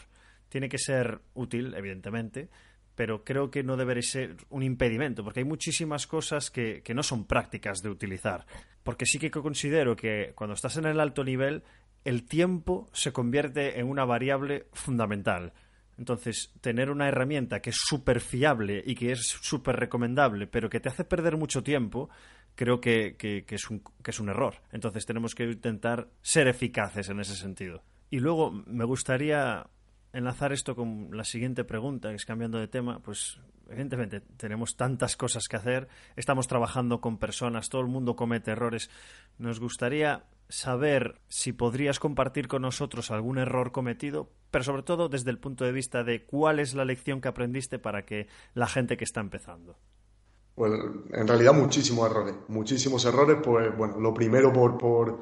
Tiene 0.50 0.70
que 0.70 0.78
ser 0.78 1.22
útil, 1.34 1.74
evidentemente, 1.74 2.50
pero 2.96 3.24
creo 3.24 3.50
que 3.50 3.64
no 3.64 3.78
debería 3.78 4.04
ser 4.04 4.36
un 4.50 4.64
impedimento, 4.64 5.24
porque 5.24 5.40
hay 5.40 5.46
muchísimas 5.46 6.06
cosas 6.06 6.52
que, 6.52 6.82
que, 6.84 6.94
no 6.94 7.04
son 7.04 7.26
prácticas 7.26 7.82
de 7.82 7.90
utilizar. 7.90 8.46
Porque 8.84 9.06
sí 9.06 9.20
que 9.20 9.32
considero 9.32 9.96
que 9.96 10.34
cuando 10.36 10.54
estás 10.54 10.78
en 10.78 10.86
el 10.86 11.00
alto 11.00 11.24
nivel, 11.24 11.64
el 12.04 12.24
tiempo 12.26 12.90
se 12.94 13.12
convierte 13.12 13.80
en 13.80 13.88
una 13.90 14.06
variable 14.06 14.68
fundamental. 14.74 15.54
Entonces, 15.98 16.54
tener 16.62 16.90
una 16.92 17.08
herramienta 17.08 17.60
que 17.60 17.72
es 17.72 17.78
súper 17.78 18.22
fiable 18.22 18.84
y 18.86 18.96
que 18.96 19.12
es 19.12 19.22
súper 19.42 19.76
recomendable, 19.76 20.48
pero 20.48 20.70
que 20.70 20.80
te 20.80 20.90
hace 20.90 21.04
perder 21.04 21.38
mucho 21.38 21.64
tiempo, 21.64 22.10
creo 22.56 22.80
que, 22.80 23.16
que, 23.18 23.44
es 23.50 23.70
un, 23.70 23.82
que 24.04 24.12
es 24.12 24.20
un 24.20 24.30
error. 24.30 24.62
Entonces, 24.72 25.06
tenemos 25.06 25.34
que 25.34 25.46
intentar 25.46 26.08
ser 26.22 26.48
eficaces 26.48 27.10
en 27.10 27.20
ese 27.20 27.36
sentido. 27.36 27.84
Y 28.10 28.20
luego, 28.20 28.52
me 28.52 28.86
gustaría 28.86 29.68
enlazar 30.14 30.54
esto 30.54 30.76
con 30.76 31.10
la 31.12 31.24
siguiente 31.24 31.64
pregunta, 31.64 32.10
que 32.10 32.16
es 32.16 32.26
cambiando 32.26 32.60
de 32.60 32.68
tema, 32.68 33.00
pues 33.00 33.40
evidentemente 33.70 34.22
tenemos 34.22 34.76
tantas 34.76 35.16
cosas 35.16 35.48
que 35.48 35.58
hacer, 35.58 35.88
estamos 36.16 36.48
trabajando 36.48 37.02
con 37.02 37.18
personas, 37.18 37.70
todo 37.70 37.82
el 37.82 37.88
mundo 37.88 38.16
comete 38.16 38.52
errores. 38.52 38.90
Nos 39.38 39.60
gustaría 39.60 40.24
saber 40.50 41.20
si 41.28 41.54
podrías 41.54 42.00
compartir 42.00 42.48
con 42.48 42.62
nosotros 42.62 43.12
algún 43.12 43.38
error 43.38 43.72
cometido, 43.72 44.30
pero 44.52 44.64
sobre 44.64 44.84
todo 44.84 45.10
desde 45.10 45.32
el 45.32 45.40
punto 45.40 45.66
de 45.66 45.72
vista 45.72 46.04
de 46.04 46.26
cuál 46.26 46.60
es 46.60 46.74
la 46.74 46.86
lección 46.86 47.22
que 47.22 47.28
aprendiste 47.28 47.80
para 47.80 48.06
que 48.06 48.28
la 48.54 48.68
gente 48.68 48.98
que 48.98 49.04
está 49.04 49.20
empezando. 49.20 49.78
Pues 50.56 50.74
en 51.14 51.28
realidad 51.28 51.54
muchísimos 51.54 52.10
errores, 52.10 52.36
muchísimos 52.48 53.06
errores, 53.06 53.38
pues 53.44 53.76
bueno, 53.78 54.00
lo 54.00 54.14
primero 54.14 54.52
por, 54.52 54.78
por, 54.78 55.22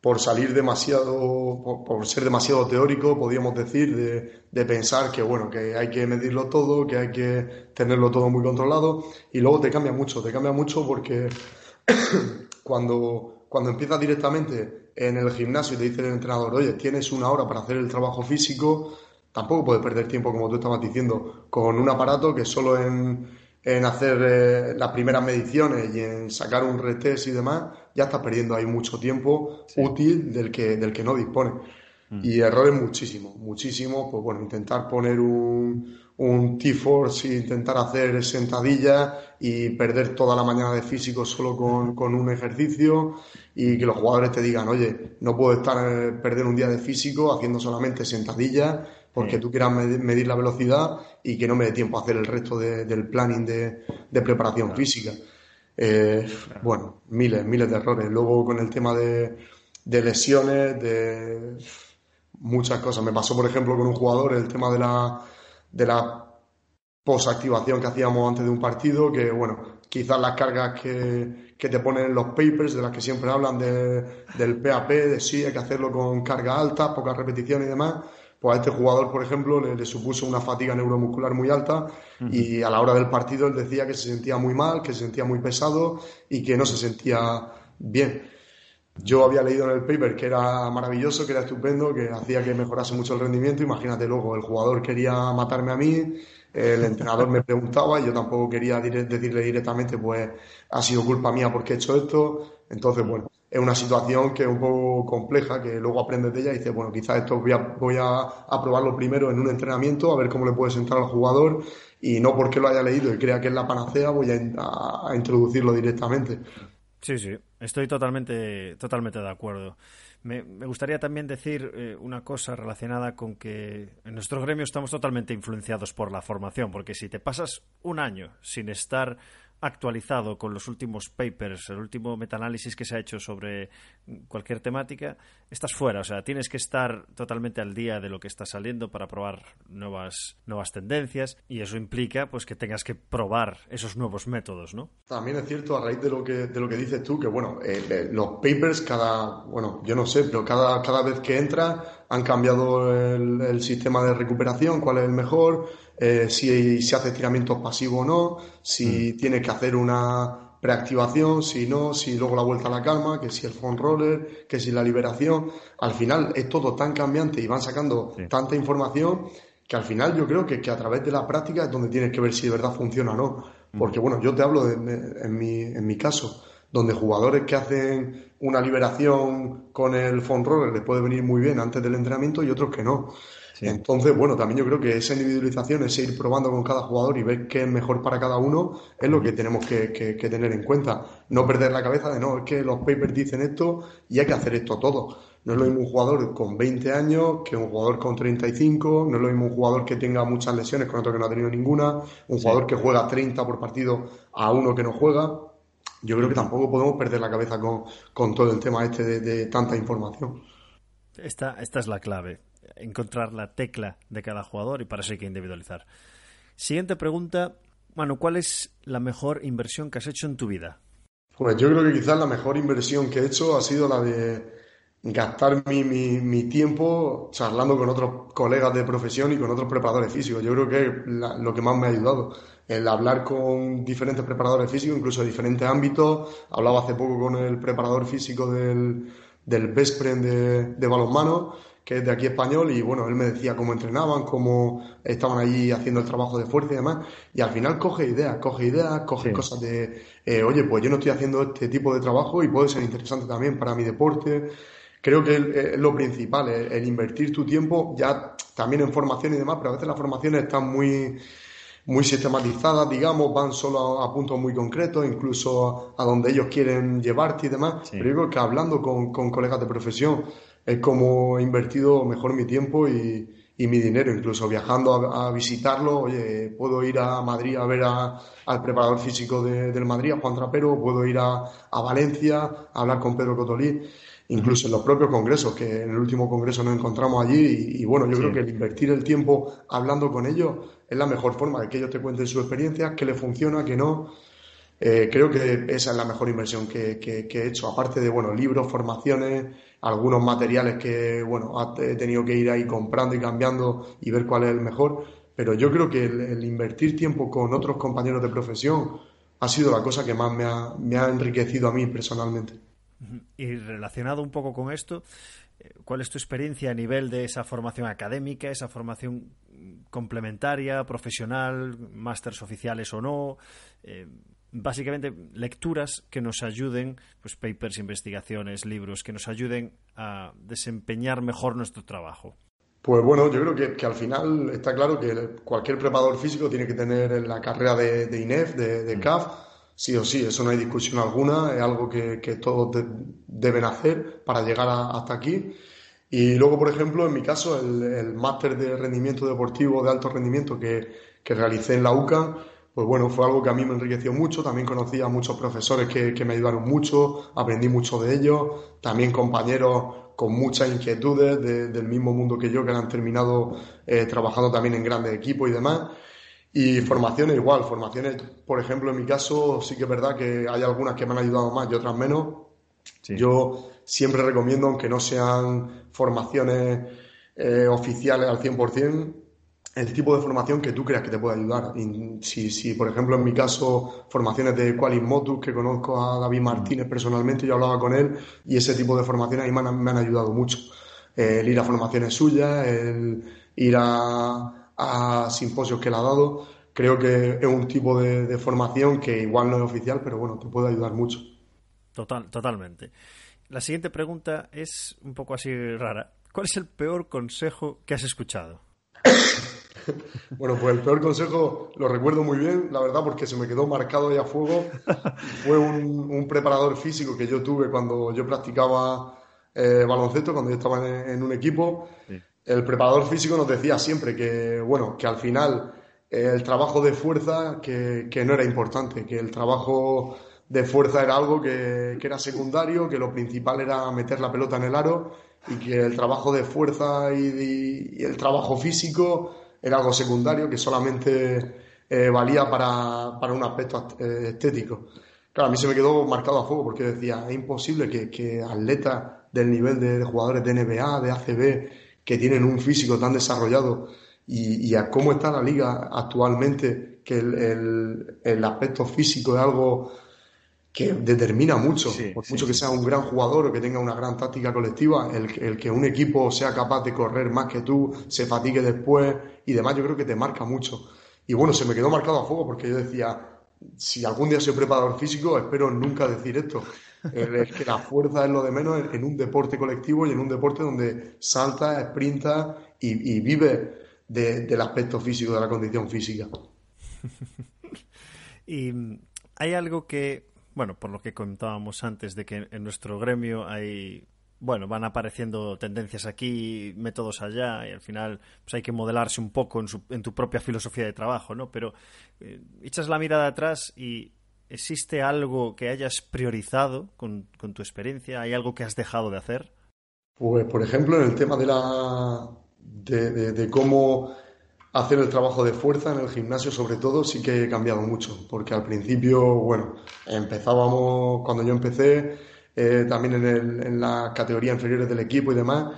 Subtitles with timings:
[0.00, 5.74] por salir demasiado, por, ser demasiado teórico, podríamos decir, de, de, pensar que bueno, que
[5.74, 9.90] hay que medirlo todo, que hay que tenerlo todo muy controlado, y luego te cambia
[9.90, 11.28] mucho, te cambia mucho porque
[12.62, 17.30] cuando cuando empiezas directamente en el gimnasio y te dice el entrenador, oye, tienes una
[17.30, 18.98] hora para hacer el trabajo físico,
[19.32, 23.28] tampoco puedes perder tiempo, como tú estabas diciendo, con un aparato que solo en,
[23.84, 28.54] hacer eh, las primeras mediciones y en sacar un retest y demás, ya estás perdiendo
[28.54, 31.52] ahí mucho tiempo útil del que, del que no dispone.
[32.10, 32.20] Mm.
[32.22, 39.12] Y errores muchísimos, muchísimos, pues bueno, intentar poner un, un T-Force e intentar hacer sentadillas
[39.40, 43.16] y perder toda la mañana de físico solo con, un ejercicio
[43.54, 46.78] y que los jugadores te digan, oye, no puedo estar eh, perder un día de
[46.78, 48.78] físico haciendo solamente sentadillas
[49.12, 52.26] porque tú quieras medir la velocidad y que no me dé tiempo a hacer el
[52.26, 55.12] resto del planning de, preparación física.
[55.74, 56.28] Eh,
[56.62, 58.10] bueno, miles, miles de errores.
[58.10, 59.38] Luego con el tema de,
[59.86, 61.56] de lesiones, de
[62.40, 63.04] muchas cosas.
[63.04, 65.20] Me pasó, por ejemplo, con un jugador el tema de la
[65.70, 66.26] de la
[67.04, 71.78] posactivación que hacíamos antes de un partido, que bueno, quizás las cargas que, que te
[71.78, 75.52] ponen en los papers, de las que siempre hablan de, del PAP, de sí, hay
[75.52, 77.94] que hacerlo con carga alta, pocas repeticiones y demás,
[78.40, 81.86] pues a este jugador, por ejemplo, le, supuso una fatiga neuromuscular muy alta
[82.30, 85.00] y a la hora del partido él decía que se sentía muy mal, que se
[85.00, 88.30] sentía muy pesado y que no se sentía bien.
[89.02, 92.54] Yo había leído en el paper que era maravilloso, que era estupendo, que hacía que
[92.54, 93.62] mejorase mucho el rendimiento.
[93.62, 96.14] Imagínate luego, el jugador quería matarme a mí,
[96.52, 100.30] el entrenador me preguntaba y yo tampoco quería decirle directamente, pues
[100.70, 102.64] ha sido culpa mía porque he hecho esto.
[102.70, 106.54] Entonces, bueno, es una situación que es un poco compleja, que luego aprendes de ella
[106.54, 108.28] y dices, bueno, quizás esto voy a, voy a,
[108.62, 111.62] probarlo primero en un entrenamiento, a ver cómo le puede sentar al jugador
[112.00, 115.72] y no porque lo haya leído y crea que es la panacea, voy a introducirlo
[115.72, 116.40] directamente.
[117.00, 119.76] Sí, sí, estoy totalmente, totalmente de acuerdo.
[120.22, 125.32] Me, gustaría también decir eh, una cosa relacionada con que en nuestro gremio estamos totalmente
[125.32, 129.18] influenciados por la formación, porque si te pasas un año sin estar
[129.60, 133.70] actualizado con los últimos papers, el último metaanálisis que se ha hecho sobre
[134.28, 135.16] cualquier temática,
[135.50, 136.00] estás fuera.
[136.00, 139.42] O sea, tienes que estar totalmente al día de lo que está saliendo para probar
[139.68, 144.90] nuevas, nuevas tendencias y eso implica pues que tengas que probar esos nuevos métodos, ¿no?
[145.06, 147.58] También es cierto, a raíz de lo que, de lo que dices tú, que bueno,
[147.62, 152.05] eh, eh, los papers cada, bueno, yo no sé, pero cada, cada vez que entra
[152.08, 157.08] han cambiado el, el sistema de recuperación, cuál es el mejor, eh, si se hace
[157.08, 159.16] estiramiento pasivo o no, si mm.
[159.16, 163.30] tiene que hacer una preactivación, si no, si luego la vuelta a la calma, que
[163.30, 165.50] si el foam roller, que si la liberación.
[165.80, 169.28] Al final es todo tan cambiante y van sacando tanta información
[169.66, 172.12] que al final yo creo que, que, a través de la práctica es donde tienes
[172.12, 173.44] que ver si de verdad funciona o no.
[173.72, 173.78] Mm.
[173.78, 178.60] Porque bueno, yo te hablo en, mi, en mi caso, donde jugadores que hacen una
[178.60, 182.70] liberación con el foam roller les puede venir muy bien antes del entrenamiento y otros
[182.74, 183.08] que no.
[183.60, 187.22] Entonces, bueno, también yo creo que esa individualización, ese ir probando con cada jugador y
[187.22, 189.88] ver qué es mejor para cada uno, es lo que tenemos que,
[190.30, 191.06] tener en cuenta.
[191.30, 194.34] No perder la cabeza de no, es que los papers dicen esto y hay que
[194.34, 195.18] hacer esto todo.
[195.44, 199.16] No es lo mismo un jugador con 20 años que un jugador con 35, no
[199.16, 201.48] es lo mismo un jugador que tenga muchas lesiones con otro que no ha tenido
[201.48, 205.40] ninguna, un jugador que juega 30 por partido a uno que no juega.
[206.06, 209.46] Yo creo que tampoco podemos perder la cabeza con, todo el tema este de, de
[209.46, 210.42] tanta información.
[211.16, 212.40] Esta, esta es la clave
[212.76, 215.86] encontrar la tecla de cada jugador y para eso hay que individualizar.
[216.56, 217.56] Siguiente pregunta,
[217.94, 220.80] bueno, ¿cuál es la mejor inversión que has hecho en tu vida?
[221.36, 224.56] Pues yo creo que quizás la mejor inversión que he hecho ha sido la de
[225.02, 230.42] gastar mi, mi, tiempo charlando con otros colegas de profesión y con otros preparadores físicos.
[230.42, 232.34] Yo creo que es lo que más me ha ayudado.
[232.68, 236.46] El hablar con diferentes preparadores físicos, incluso de diferentes ámbitos.
[236.50, 239.12] Hablaba hace poco con el preparador físico del,
[239.44, 241.54] del Best Friend de, de balonmano
[241.86, 245.70] que es de aquí español, y bueno, él me decía cómo entrenaban, cómo estaban allí
[245.70, 249.32] haciendo el trabajo de fuerza y demás, y al final coge ideas, coge ideas, coge
[249.32, 252.68] cosas de, eh, oye, pues yo no estoy haciendo este tipo de trabajo y puede
[252.68, 254.50] ser interesante también para mi deporte.
[255.00, 259.58] Creo que es lo principal, el, invertir tu tiempo, ya también en formación y demás,
[259.58, 261.16] pero a veces las formaciones están muy,
[261.86, 267.46] muy sistematizadas, digamos, van solo a, puntos muy concretos, incluso a, donde ellos quieren llevarte
[267.46, 267.88] y demás.
[267.90, 270.24] Pero digo que hablando con, con colegas de profesión,
[270.66, 276.54] es como he invertido mejor mi tiempo y, mi dinero, incluso viajando a, visitarlo, oye,
[276.58, 281.06] puedo ir a Madrid a ver al preparador físico del Madrid, a Juan Trapero, puedo
[281.06, 282.42] ir a, Valencia
[282.74, 283.80] a hablar con Pedro Cotolí.
[284.28, 288.06] Incluso en los propios congresos, que en el último congreso nos encontramos allí y, bueno,
[288.06, 290.56] yo creo que el invertir el tiempo hablando con ellos
[290.88, 293.76] es la mejor forma de que ellos te cuenten su experiencia, que les funciona, que
[293.76, 294.12] no.
[294.78, 298.70] Eh, creo que esa es la mejor inversión que, he hecho, aparte de bueno, libros,
[298.70, 299.46] formaciones,
[299.80, 304.44] algunos materiales que bueno, he tenido que ir ahí comprando y cambiando y ver cuál
[304.44, 305.04] es el mejor.
[305.34, 308.98] Pero yo creo que el, invertir tiempo con otros compañeros de profesión
[309.40, 312.65] ha sido la cosa que más me ha, me ha enriquecido a mí personalmente.
[313.36, 315.02] Y relacionado un poco con esto,
[315.58, 319.32] eh, ¿cuál es tu experiencia a nivel de esa formación académica, esa formación
[319.90, 323.36] complementaria, profesional, másters oficiales o no?
[323.82, 324.06] Eh,
[324.52, 331.56] básicamente lecturas que nos ayuden, pues papers, investigaciones, libros, que nos ayuden a desempeñar mejor
[331.56, 332.36] nuestro trabajo.
[332.86, 336.74] Pues bueno, yo creo que, al final está claro que cualquier preparador físico tiene que
[336.74, 339.00] tener en la carrera de, INEF, de, mm.
[339.00, 339.26] CAF,
[339.76, 342.76] sí o sí, eso no hay discusión alguna, es algo que, todos
[343.26, 345.52] deben hacer para llegar hasta aquí.
[346.10, 350.58] Y luego, por ejemplo, en mi caso, el, máster de rendimiento deportivo de alto rendimiento
[350.58, 350.88] que,
[351.22, 352.36] que realicé en la UCA,
[352.74, 354.42] pues bueno, fue algo que a mí me enriqueció mucho.
[354.42, 358.78] También conocí a muchos profesores que, me ayudaron mucho, aprendí mucho de ellos.
[358.80, 364.50] También compañeros con muchas inquietudes del mismo mundo que yo, que han terminado eh, trabajando
[364.50, 365.88] también en grandes equipos y demás.
[366.56, 368.16] Y formaciones igual, formaciones,
[368.46, 371.18] por ejemplo, en mi caso sí que es verdad que hay algunas que me han
[371.18, 372.28] ayudado más y otras menos.
[373.08, 376.80] Yo siempre recomiendo, aunque no sean formaciones
[377.36, 379.14] eh, oficiales al 100%,
[379.74, 381.74] el tipo de formación que tú creas que te puede ayudar.
[382.22, 386.40] si, si, por ejemplo, en mi caso, formaciones de Qualis Motus, que conozco a David
[386.40, 388.16] Martínez personalmente, yo hablaba con él
[388.46, 390.56] y ese tipo de formaciones ahí me han, ayudado mucho.
[391.14, 393.22] El ir a formaciones suyas, el
[393.56, 394.65] ir a,
[395.30, 399.56] simposios que él ha dado, creo que es un tipo de, formación que igual no
[399.56, 401.18] es oficial, pero bueno, te puede ayudar mucho.
[401.92, 402.92] Total, totalmente.
[403.48, 406.12] La siguiente pregunta es un poco así rara.
[406.32, 408.60] ¿Cuál es el peor consejo que has escuchado?
[410.30, 413.68] Bueno, pues el peor consejo lo recuerdo muy bien, la verdad, porque se me quedó
[413.68, 414.64] marcado ahí a fuego.
[415.44, 419.16] Fue un, preparador físico que yo tuve cuando yo practicaba
[419.54, 421.88] eh, baloncesto, cuando yo estaba en, un equipo.
[422.46, 425.74] El preparador físico nos decía siempre que, bueno, que al final
[426.10, 430.16] eh, el trabajo de fuerza que, no era importante, que el trabajo
[430.48, 434.64] de fuerza era algo que, era secundario, que lo principal era meter la pelota en
[434.64, 435.12] el aro
[435.48, 441.66] y que el trabajo de fuerza y el trabajo físico era algo secundario que solamente
[441.88, 444.86] eh, valía para, para, un aspecto eh, estético.
[445.32, 448.42] Claro, a mí se me quedó marcado a fuego porque decía, es imposible que, que
[448.42, 451.70] atletas del nivel de, jugadores de NBA, de ACB,
[452.06, 453.88] que tienen un físico tan desarrollado
[454.28, 459.92] y, a cómo está la liga actualmente, que el, el, aspecto físico es algo
[460.72, 464.16] que determina mucho, por mucho que sea un gran jugador o que tenga una gran
[464.16, 468.26] táctica colectiva, el, el, que un equipo sea capaz de correr más que tú, se
[468.26, 469.14] fatigue después,
[469.44, 470.90] y demás, yo creo que te marca mucho.
[471.26, 473.18] Y bueno, se me quedó marcado a fuego porque yo decía,
[473.76, 476.62] si algún día soy preparador físico, espero nunca decir esto.
[477.12, 480.28] Es que la fuerza es lo de menos en un deporte colectivo y en un
[480.28, 486.28] deporte donde salta, sprinta y, vive del aspecto físico, de la condición física.
[488.46, 488.72] y
[489.36, 494.06] hay algo que, bueno, por lo que comentábamos antes, de que en nuestro gremio hay
[494.38, 499.30] bueno, van apareciendo tendencias aquí, métodos allá, y al final pues hay que modelarse un
[499.30, 501.50] poco en, en tu propia filosofía de trabajo, ¿no?
[501.50, 501.72] Pero
[502.20, 504.12] eh, echas la mirada atrás y
[504.48, 508.20] ¿existe algo que hayas priorizado con, tu experiencia?
[508.20, 509.52] ¿Hay algo que has dejado de hacer?
[510.14, 512.28] Pues, por ejemplo, en el tema de la
[512.58, 514.14] de, de, cómo
[514.72, 518.26] hacer el trabajo de fuerza en el gimnasio, sobre todo, sí que he cambiado mucho,
[518.28, 522.18] porque al principio, bueno, empezábamos, cuando yo empecé,
[522.54, 525.74] eh, también en, el, en las categorías inferiores del equipo y demás,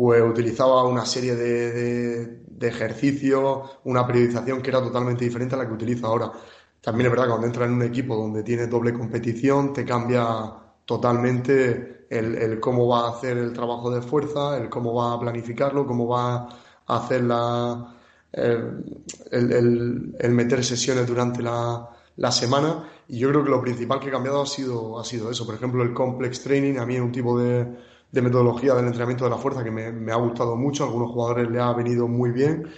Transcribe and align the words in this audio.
pues 0.00 0.22
utilizaba 0.22 0.84
una 0.84 1.04
serie 1.04 1.34
de, 1.34 2.40
de, 2.46 2.68
ejercicios, 2.68 3.78
una 3.84 4.06
periodización 4.06 4.62
que 4.62 4.70
era 4.70 4.80
totalmente 4.80 5.24
diferente 5.24 5.54
a 5.54 5.58
la 5.58 5.66
que 5.66 5.74
utilizo 5.74 6.06
ahora. 6.06 6.32
También 6.80 7.06
es 7.06 7.10
verdad 7.10 7.24
que 7.24 7.30
cuando 7.30 7.46
entras 7.46 7.68
en 7.68 7.74
un 7.74 7.82
equipo 7.82 8.16
donde 8.16 8.42
tienes 8.42 8.70
doble 8.70 8.92
competición, 8.92 9.72
te 9.72 9.84
cambia 9.84 10.52
totalmente 10.84 12.06
el, 12.08 12.58
cómo 12.58 12.88
va 12.88 13.06
a 13.06 13.10
hacer 13.10 13.36
el 13.36 13.52
trabajo 13.52 13.90
de 13.90 14.02
fuerza, 14.02 14.56
el 14.56 14.68
cómo 14.68 14.94
va 14.94 15.14
a 15.14 15.20
planificarlo, 15.20 15.86
cómo 15.86 16.08
va 16.08 16.48
a 16.86 16.96
hacer 16.96 17.22
la, 17.22 17.94
el, 18.32 19.02
el, 19.30 20.16
el 20.18 20.30
meter 20.32 20.64
sesiones 20.64 21.06
durante 21.06 21.42
la, 21.42 21.88
la 22.16 22.30
semana 22.30 22.84
y 23.08 23.18
yo 23.18 23.30
creo 23.30 23.42
que 23.42 23.50
lo 23.50 23.60
principal 23.60 23.98
que 23.98 24.08
he 24.08 24.10
cambiado 24.12 24.42
ha 24.42 24.46
sido, 24.46 25.00
ha 25.00 25.04
sido 25.04 25.30
eso. 25.30 25.44
Por 25.44 25.56
ejemplo, 25.56 25.82
el 25.82 25.92
complex 25.92 26.42
training 26.42 26.78
a 26.78 26.86
mí 26.86 26.94
es 26.94 27.00
un 27.00 27.10
tipo 27.10 27.38
de, 27.38 27.66
metodología 28.12 28.74
del 28.74 28.86
entrenamiento 28.86 29.24
de 29.24 29.30
la 29.30 29.36
fuerza 29.36 29.64
que 29.64 29.70
me, 29.70 30.12
ha 30.12 30.16
gustado 30.16 30.54
mucho. 30.54 30.84
A 30.84 30.86
algunos 30.86 31.10
jugadores 31.10 31.50
le 31.50 31.60
ha 31.60 31.72
venido 31.72 32.06
muy 32.06 32.30
bien 32.30 32.68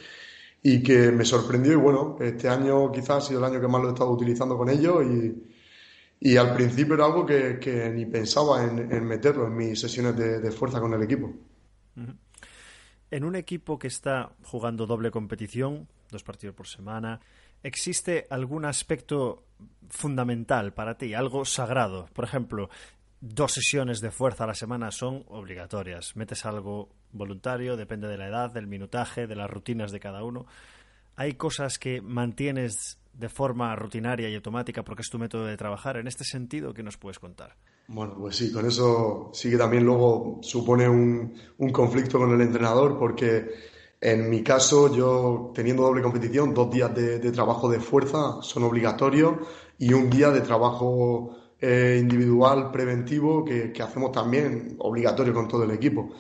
y 0.62 0.83
que 0.83 1.11
me 1.11 1.25
sorprendió. 1.25 1.72
Y 1.72 1.77
bueno, 1.77 2.16
este 2.20 2.48
año 2.48 2.90
quizás 2.92 3.11
ha 3.11 3.20
sido 3.20 3.40
el 3.40 3.46
año 3.46 3.61
que 3.61 3.68
más 3.68 3.83
lo 3.83 3.88
he 3.88 3.92
estado 3.92 4.11
utilizando 4.11 4.57
con 4.57 4.68
ellos 4.68 5.05
y, 5.05 6.37
al 6.37 6.55
principio 6.55 6.94
era 6.94 7.07
algo 7.07 7.27
que, 7.27 7.90
ni 7.92 8.07
pensaba 8.07 8.62
en, 8.62 9.05
meterlo 9.05 9.48
en 9.48 9.57
mis 9.57 9.81
sesiones 9.81 10.16
de, 10.16 10.51
fuerza 10.53 10.81
con 10.81 10.94
el 10.94 11.03
equipo. 11.03 11.33
En 13.11 13.25
un 13.25 13.35
equipo 13.35 13.79
que 13.79 13.88
está 13.88 14.33
jugando 14.44 14.87
doble 14.87 15.11
competición, 15.11 15.88
dos 16.11 16.22
partidos 16.22 16.55
por 16.55 16.68
semana, 16.68 17.20
¿existe 17.62 18.29
algún 18.31 18.64
aspecto 18.64 19.42
fundamental 19.88 20.72
para 20.72 20.96
ti, 20.96 21.12
algo 21.12 21.44
sagrado? 21.44 22.07
Por 22.12 22.25
ejemplo, 22.25 22.70
dos 23.22 23.52
sesiones 23.52 24.00
de 24.00 24.11
fuerza 24.11 24.44
a 24.44 24.48
la 24.48 24.54
semana 24.54 24.90
son 24.90 25.24
obligatorias. 25.28 26.16
Metes 26.16 26.44
algo 26.44 26.88
voluntario, 27.12 27.76
depende 27.76 28.08
de 28.08 28.18
la 28.18 28.26
edad, 28.26 28.50
del 28.50 28.66
minutaje, 28.66 29.28
de 29.28 29.37
las 29.37 29.48
rutinas 29.48 29.92
de 29.92 30.00
cada 30.00 30.24
uno. 30.24 30.44
Hay 31.14 31.35
cosas 31.35 31.78
que 31.78 32.02
mantienes 32.02 32.98
de 33.12 33.28
forma 33.28 33.76
rutinaria 33.76 34.28
y 34.28 34.35
automática 34.35 34.82
porque 34.82 35.02
es 35.02 35.11
tu 35.11 35.18
método 35.18 35.44
de 35.44 35.56
trabajar. 35.56 35.98
En 35.98 36.08
este 36.08 36.24
sentido, 36.24 36.74
¿qué 36.74 36.82
nos 36.82 36.96
puedes 36.96 37.20
contar? 37.20 37.54
Bueno, 37.87 38.16
pues 38.18 38.37
sí, 38.37 38.50
con 38.50 38.66
eso 38.66 39.30
sí 39.32 39.50
que 39.50 39.56
también 39.56 39.85
luego 39.85 40.40
supone 40.42 40.88
un, 40.88 41.35
conflicto 41.72 42.18
con 42.18 42.32
el 42.35 42.40
entrenador 42.40 42.98
porque 42.98 43.50
en 44.00 44.28
mi 44.28 44.42
caso 44.42 44.92
yo 44.94 45.52
teniendo 45.54 45.85
doble 45.85 46.02
competición, 46.02 46.54
dos 46.54 46.70
días 46.72 46.92
de, 46.92 47.30
trabajo 47.30 47.68
de 47.68 47.78
fuerza 47.78 48.42
son 48.42 48.64
obligatorios 48.64 49.46
y 49.78 49.92
un 49.92 50.11
día 50.11 50.30
de 50.30 50.40
trabajo 50.40 51.37
eh, 51.62 51.98
individual 52.01 52.70
preventivo 52.70 53.44
que, 53.44 53.72
hacemos 53.83 54.12
también 54.12 54.75
obligatorio 54.79 55.33
con 55.33 55.48
todo 55.48 55.64
el 55.64 55.70
equipo. 55.70 56.11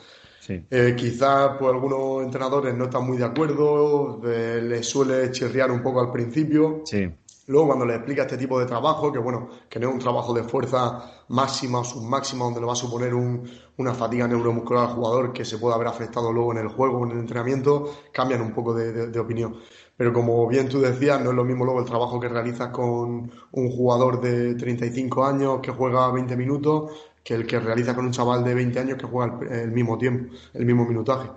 Eh, 0.48 0.94
quizás 0.96 1.56
pues, 1.58 1.72
algunos 1.72 2.22
entrenadores 2.24 2.74
no 2.74 2.84
están 2.84 3.04
muy 3.06 3.16
de 3.16 3.24
acuerdo, 3.24 4.20
les 4.22 4.86
suele 4.86 5.30
chirriar 5.30 5.70
un 5.70 5.82
poco 5.82 6.00
al 6.00 6.10
principio. 6.10 6.82
Sí. 6.84 7.08
Luego, 7.52 7.66
cuando 7.66 7.84
le 7.84 7.96
explica 7.96 8.22
este 8.22 8.38
tipo 8.38 8.58
de 8.58 8.64
trabajo, 8.64 9.12
que 9.12 9.18
bueno, 9.18 9.50
que 9.68 9.78
no 9.78 9.88
es 9.88 9.94
un 9.94 10.00
trabajo 10.00 10.32
de 10.32 10.42
fuerza 10.42 11.24
máxima 11.28 11.80
o 11.80 11.84
submáxima, 11.84 12.46
donde 12.46 12.60
le 12.60 12.66
va 12.66 12.72
a 12.72 12.76
suponer 12.76 13.12
una 13.12 13.92
fatiga 13.92 14.26
neuromuscular 14.26 14.88
al 14.88 14.94
jugador 14.94 15.34
que 15.34 15.44
se 15.44 15.58
pueda 15.58 15.74
haber 15.74 15.88
afectado 15.88 16.32
luego 16.32 16.52
en 16.52 16.58
el 16.60 16.68
juego 16.68 17.00
o 17.00 17.04
en 17.04 17.12
el 17.12 17.18
entrenamiento, 17.18 17.90
cambian 18.10 18.40
un 18.40 18.54
poco 18.54 18.72
de, 18.72 19.18
opinión. 19.20 19.58
Pero 19.98 20.14
como 20.14 20.48
bien 20.48 20.66
tú 20.70 20.80
decías, 20.80 21.20
no 21.20 21.28
es 21.28 21.36
lo 21.36 21.44
mismo 21.44 21.66
luego 21.66 21.80
el 21.80 21.84
trabajo 21.84 22.18
que 22.18 22.28
realizas 22.30 22.70
con 22.70 23.30
un 23.50 23.70
jugador 23.70 24.22
de 24.22 24.54
35 24.54 25.26
años 25.26 25.60
que 25.60 25.72
juega 25.72 26.10
20 26.10 26.34
minutos 26.38 26.90
que 27.22 27.34
el 27.34 27.46
que 27.46 27.60
realiza 27.60 27.94
con 27.94 28.06
un 28.06 28.12
chaval 28.12 28.44
de 28.44 28.54
20 28.54 28.80
años 28.80 28.96
que 28.96 29.06
juega 29.06 29.38
el, 29.50 29.72
mismo 29.72 29.98
tiempo, 29.98 30.34
el 30.54 30.64
mismo 30.64 30.86
minutaje. 30.86 31.28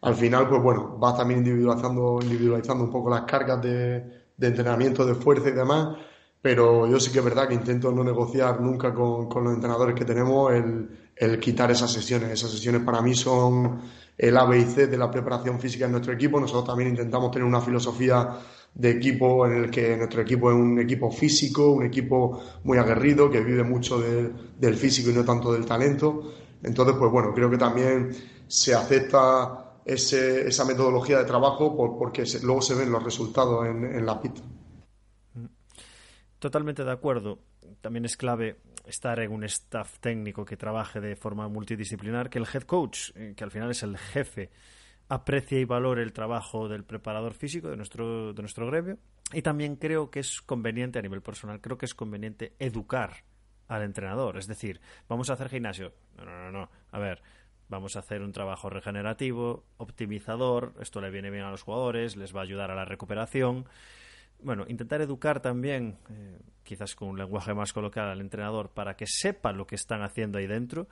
Al 0.00 0.14
final, 0.14 0.48
pues 0.48 0.62
bueno, 0.62 0.96
vas 0.98 1.18
también 1.18 1.40
individualizando, 1.40 2.18
individualizando 2.22 2.84
un 2.84 2.90
poco 2.90 3.10
las 3.10 3.22
cargas 3.22 3.60
de, 3.60 4.19
entrenamiento, 4.46 5.04
de 5.04 5.14
fuerza 5.14 5.48
y 5.48 5.52
demás, 5.52 5.96
pero 6.42 6.86
yo 6.86 6.98
sí 6.98 7.12
que 7.12 7.18
es 7.18 7.24
verdad 7.24 7.48
que 7.48 7.54
intento 7.54 7.92
no 7.92 8.02
negociar 8.02 8.60
nunca 8.60 8.94
con, 8.94 9.28
los 9.28 9.54
entrenadores 9.54 9.94
que 9.94 10.04
tenemos 10.04 10.52
el, 10.52 11.38
quitar 11.38 11.70
esas 11.70 11.92
sesiones. 11.92 12.30
Esas 12.30 12.50
sesiones 12.50 12.82
para 12.82 13.02
mí 13.02 13.14
son 13.14 13.82
el 14.16 14.36
A, 14.36 14.44
B 14.46 14.58
y 14.58 14.64
C 14.64 14.86
de 14.86 14.96
la 14.96 15.10
preparación 15.10 15.60
física 15.60 15.84
en 15.84 15.92
nuestro 15.92 16.14
equipo. 16.14 16.40
Nosotros 16.40 16.64
también 16.64 16.90
intentamos 16.90 17.30
tener 17.30 17.46
una 17.46 17.60
filosofía 17.60 18.38
de 18.74 18.90
equipo 18.90 19.46
en 19.46 19.64
el 19.64 19.70
que 19.70 19.96
nuestro 19.96 20.22
equipo 20.22 20.50
es 20.50 20.56
un 20.56 20.78
equipo 20.78 21.10
físico, 21.10 21.72
un 21.72 21.84
equipo 21.84 22.40
muy 22.64 22.78
aguerrido, 22.78 23.30
que 23.30 23.40
vive 23.40 23.64
mucho 23.64 24.00
del 24.00 24.74
físico 24.76 25.10
y 25.10 25.12
no 25.12 25.24
tanto 25.24 25.52
del 25.52 25.66
talento. 25.66 26.32
Entonces, 26.62 26.96
pues 26.98 27.10
bueno, 27.10 27.34
creo 27.34 27.50
que 27.50 27.58
también 27.58 28.10
se 28.46 28.74
acepta 28.74 29.69
ese, 29.84 30.48
esa 30.48 30.64
metodología 30.64 31.18
de 31.18 31.24
trabajo 31.24 31.76
porque 31.98 32.24
luego 32.42 32.62
se 32.62 32.74
ven 32.74 32.90
los 32.90 33.02
resultados 33.02 33.66
en, 33.66 34.06
la 34.06 34.20
pista. 34.20 34.42
Totalmente 36.38 36.84
de 36.84 36.92
acuerdo. 36.92 37.38
También 37.80 38.04
es 38.04 38.16
clave 38.16 38.58
estar 38.86 39.20
en 39.20 39.32
un 39.32 39.44
staff 39.44 39.98
técnico 40.00 40.44
que 40.44 40.56
trabaje 40.56 41.00
de 41.00 41.16
forma 41.16 41.48
multidisciplinar, 41.48 42.30
que 42.30 42.38
el 42.38 42.46
head 42.52 42.62
coach, 42.62 43.10
eh, 43.14 43.34
que 43.36 43.44
al 43.44 43.50
final 43.50 43.70
es 43.70 43.82
el 43.82 43.96
jefe 43.96 44.50
aprecia 45.10 45.58
y 45.58 45.64
valore 45.64 46.02
el 46.02 46.12
trabajo 46.12 46.68
del 46.68 46.84
preparador 46.84 47.34
físico 47.34 47.68
de 47.68 47.76
nuestro, 47.76 48.32
de 48.32 48.42
nuestro 48.42 48.66
gremio. 48.66 48.96
Y 49.32 49.42
también 49.42 49.76
creo 49.76 50.10
que 50.10 50.20
es 50.20 50.40
conveniente 50.40 50.98
a 50.98 51.02
nivel 51.02 51.20
personal, 51.20 51.60
creo 51.60 51.76
que 51.76 51.86
es 51.86 51.94
conveniente 51.94 52.54
educar 52.58 53.24
al 53.68 53.82
entrenador. 53.82 54.38
Es 54.38 54.46
decir, 54.46 54.80
vamos 55.08 55.28
a 55.30 55.34
hacer 55.34 55.48
gimnasio. 55.48 55.92
No, 56.16 56.24
no, 56.24 56.38
no, 56.44 56.50
no. 56.52 56.70
A 56.92 56.98
ver, 56.98 57.22
vamos 57.70 57.96
a 57.96 58.00
hacer 58.00 58.20
un 58.20 58.32
trabajo 58.32 58.68
regenerativo, 58.68 59.64
optimizador. 59.78 60.74
Esto 60.80 61.00
le 61.00 61.10
viene 61.10 61.30
bien 61.30 61.44
a 61.44 61.50
los 61.50 61.62
jugadores, 61.62 62.16
les 62.16 62.34
va 62.34 62.40
a 62.40 62.42
ayudar 62.42 62.70
a 62.70 62.74
la 62.74 62.84
recuperación. 62.84 63.64
Bueno, 64.42 64.64
intentar 64.68 65.00
educar 65.00 65.40
también, 65.40 65.96
eh, 66.10 66.38
quizás 66.64 66.94
con 66.96 67.08
un 67.08 67.18
lenguaje 67.18 67.54
más 67.54 67.72
coloquial 67.72 68.08
al 68.08 68.20
entrenador, 68.20 68.70
para 68.70 68.96
que 68.96 69.06
sepa 69.06 69.52
lo 69.52 69.66
que 69.66 69.76
están 69.76 70.02
haciendo 70.02 70.38
ahí 70.38 70.46
dentro 70.46 70.88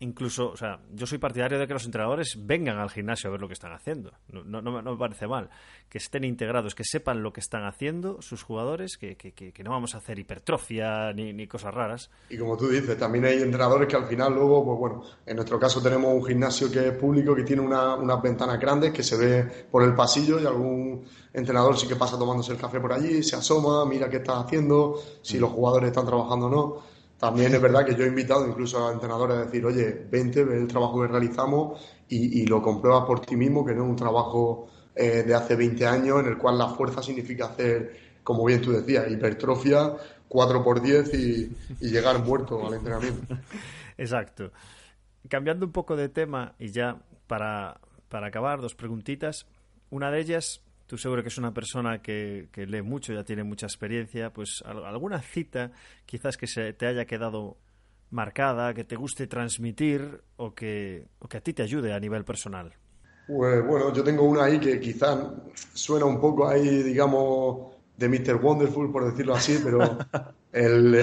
incluso, 0.00 0.50
o 0.50 0.56
sea, 0.56 0.80
yo 0.94 1.06
soy 1.06 1.18
partidario 1.18 1.58
de 1.58 1.66
que 1.66 1.72
los 1.72 1.84
entrenadores 1.84 2.36
vengan 2.38 2.78
al 2.78 2.90
gimnasio 2.90 3.28
a 3.28 3.32
ver 3.32 3.40
lo 3.40 3.48
que 3.48 3.54
están 3.54 3.72
haciendo. 3.72 4.12
No, 4.30 4.42
no, 4.44 4.60
no, 4.60 4.82
me 4.82 4.96
parece 4.96 5.26
mal. 5.26 5.50
Que 5.88 5.98
estén 5.98 6.24
integrados, 6.24 6.74
que 6.74 6.84
sepan 6.84 7.22
lo 7.22 7.32
que 7.32 7.40
están 7.40 7.64
haciendo 7.64 8.20
sus 8.20 8.42
jugadores, 8.42 8.96
que, 8.98 9.16
que, 9.16 9.32
que, 9.32 9.64
no 9.64 9.70
vamos 9.70 9.94
a 9.94 9.98
hacer 9.98 10.18
hipertrofia 10.18 11.12
ni, 11.12 11.32
ni, 11.32 11.46
cosas 11.46 11.74
raras. 11.74 12.10
Y 12.28 12.36
como 12.36 12.56
tú 12.56 12.68
dices, 12.68 12.98
también 12.98 13.24
hay 13.24 13.40
entrenadores 13.40 13.88
que 13.88 13.96
al 13.96 14.06
final 14.06 14.34
luego, 14.34 14.64
pues 14.64 14.78
bueno, 14.78 15.02
en 15.24 15.36
nuestro 15.36 15.58
caso 15.58 15.82
tenemos 15.82 16.12
un 16.12 16.24
gimnasio 16.24 16.70
que 16.70 16.88
es 16.88 16.92
público, 16.92 17.34
que 17.34 17.44
tiene 17.44 17.62
una, 17.62 17.94
unas 17.94 18.20
ventanas 18.20 18.60
grandes, 18.60 18.92
que 18.92 19.02
se 19.02 19.16
ve 19.16 19.66
por 19.70 19.82
el 19.82 19.94
pasillo 19.94 20.40
y 20.40 20.46
algún 20.46 21.04
entrenador 21.32 21.78
sí 21.78 21.86
que 21.86 21.96
pasa 21.96 22.18
tomándose 22.18 22.52
el 22.52 22.58
café 22.58 22.80
por 22.80 22.92
allí, 22.92 23.22
se 23.22 23.36
asoma, 23.36 23.84
mira 23.84 24.08
qué 24.08 24.16
está 24.16 24.40
haciendo, 24.40 25.00
si 25.22 25.38
los 25.38 25.50
jugadores 25.50 25.88
están 25.88 26.06
trabajando 26.06 26.46
o 26.46 26.50
no. 26.50 26.95
También 27.18 27.54
es 27.54 27.60
verdad 27.60 27.84
que 27.84 27.94
yo 27.94 28.04
he 28.04 28.08
invitado 28.08 28.46
incluso 28.46 28.86
a 28.86 28.92
entrenadores 28.92 29.36
a 29.36 29.44
decir, 29.46 29.64
oye, 29.64 30.06
vente, 30.10 30.44
ve 30.44 30.58
el 30.58 30.68
trabajo 30.68 31.00
que 31.00 31.08
realizamos 31.08 31.80
y, 32.08 32.46
lo 32.46 32.62
compruebas 32.62 33.04
por 33.04 33.20
ti 33.20 33.36
mismo, 33.36 33.64
que 33.64 33.74
no 33.74 33.84
es 33.84 33.90
un 33.90 33.96
trabajo 33.96 34.68
eh, 34.94 35.24
de 35.26 35.34
hace 35.34 35.56
20 35.56 35.86
años 35.86 36.20
en 36.20 36.26
el 36.26 36.38
cual 36.38 36.58
la 36.58 36.68
fuerza 36.68 37.02
significa 37.02 37.46
hacer, 37.46 38.18
como 38.22 38.44
bien 38.44 38.60
tú 38.60 38.72
decías, 38.72 39.10
hipertrofia 39.10 39.94
4x10 40.28 41.14
y, 41.14 41.86
y 41.86 41.90
llegar 41.90 42.22
muerto 42.22 42.66
al 42.66 42.74
entrenamiento. 42.74 43.34
Exacto. 43.98 44.52
Cambiando 45.28 45.66
un 45.66 45.72
poco 45.72 45.96
de 45.96 46.08
tema 46.08 46.54
y 46.58 46.68
ya 46.68 46.98
para, 47.26 47.80
para 48.08 48.28
acabar, 48.28 48.60
dos 48.60 48.74
preguntitas. 48.74 49.46
Una 49.90 50.10
de 50.10 50.20
ellas, 50.20 50.60
Tú 50.86 50.96
seguro 50.96 51.22
que 51.22 51.28
es 51.28 51.38
una 51.38 51.52
persona 51.52 52.00
que, 52.00 52.48
lee 52.54 52.82
mucho, 52.82 53.12
ya 53.12 53.24
tiene 53.24 53.42
mucha 53.42 53.66
experiencia, 53.66 54.32
pues 54.32 54.62
alguna 54.64 55.20
cita 55.20 55.72
quizás 56.04 56.36
que 56.36 56.46
se 56.46 56.72
te 56.74 56.86
haya 56.86 57.04
quedado 57.06 57.56
marcada, 58.10 58.72
que 58.72 58.84
te 58.84 58.94
guste 58.94 59.26
transmitir 59.26 60.22
o 60.36 60.54
que, 60.54 61.08
que 61.28 61.36
a 61.36 61.40
ti 61.40 61.52
te 61.52 61.62
ayude 61.62 61.92
a 61.92 61.98
nivel 61.98 62.24
personal. 62.24 62.72
Pues 63.26 63.66
bueno, 63.66 63.92
yo 63.92 64.04
tengo 64.04 64.22
una 64.22 64.44
ahí 64.44 64.60
que 64.60 64.78
quizás 64.78 65.18
suena 65.74 66.04
un 66.04 66.20
poco 66.20 66.46
ahí, 66.46 66.84
digamos, 66.84 67.74
de 67.96 68.08
Mr. 68.08 68.36
Wonderful, 68.36 68.92
por 68.92 69.10
decirlo 69.10 69.34
así, 69.34 69.60
pero 69.64 69.98
el, 70.52 70.94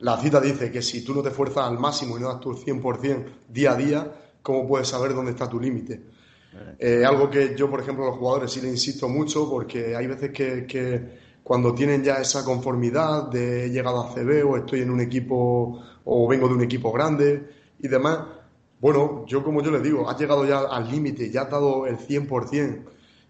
la 0.00 0.18
cita 0.18 0.40
dice 0.40 0.72
que 0.72 0.82
si 0.82 1.04
tú 1.04 1.14
no 1.14 1.22
te 1.22 1.28
esfuerzas 1.28 1.68
al 1.68 1.78
máximo 1.78 2.18
y 2.18 2.20
no 2.20 2.28
das 2.28 2.40
tu 2.40 2.52
100% 2.52 3.26
día 3.48 3.72
a 3.72 3.76
día, 3.76 4.12
¿cómo 4.42 4.66
puedes 4.66 4.88
saber 4.88 5.14
dónde 5.14 5.30
está 5.30 5.48
tu 5.48 5.60
límite? 5.60 6.02
Eh, 6.78 7.04
algo 7.04 7.30
que 7.30 7.54
yo, 7.56 7.70
por 7.70 7.80
ejemplo, 7.80 8.04
a 8.04 8.08
los 8.08 8.18
jugadores 8.18 8.52
sí 8.52 8.60
le 8.60 8.68
insisto 8.68 9.08
mucho 9.08 9.48
porque 9.48 9.96
hay 9.96 10.06
veces 10.06 10.30
que, 10.30 11.24
cuando 11.42 11.74
tienen 11.74 12.02
ya 12.02 12.16
esa 12.16 12.44
conformidad 12.44 13.28
de 13.28 13.66
he 13.66 13.70
llegado 13.70 14.00
a 14.00 14.14
CB 14.14 14.44
o 14.46 14.56
estoy 14.56 14.80
en 14.80 14.90
un 14.90 15.00
equipo 15.00 15.82
o 16.04 16.28
vengo 16.28 16.48
de 16.48 16.54
un 16.54 16.62
equipo 16.62 16.90
grande 16.90 17.48
y 17.78 17.88
demás, 17.88 18.20
bueno, 18.80 19.24
yo 19.26 19.42
como 19.42 19.62
yo 19.62 19.70
les 19.70 19.82
digo, 19.82 20.08
has 20.08 20.18
llegado 20.18 20.46
ya 20.46 20.60
al 20.60 20.90
límite, 20.90 21.30
ya 21.30 21.42
has 21.42 21.50
dado 21.50 21.86
el 21.86 21.98
100%. 21.98 22.84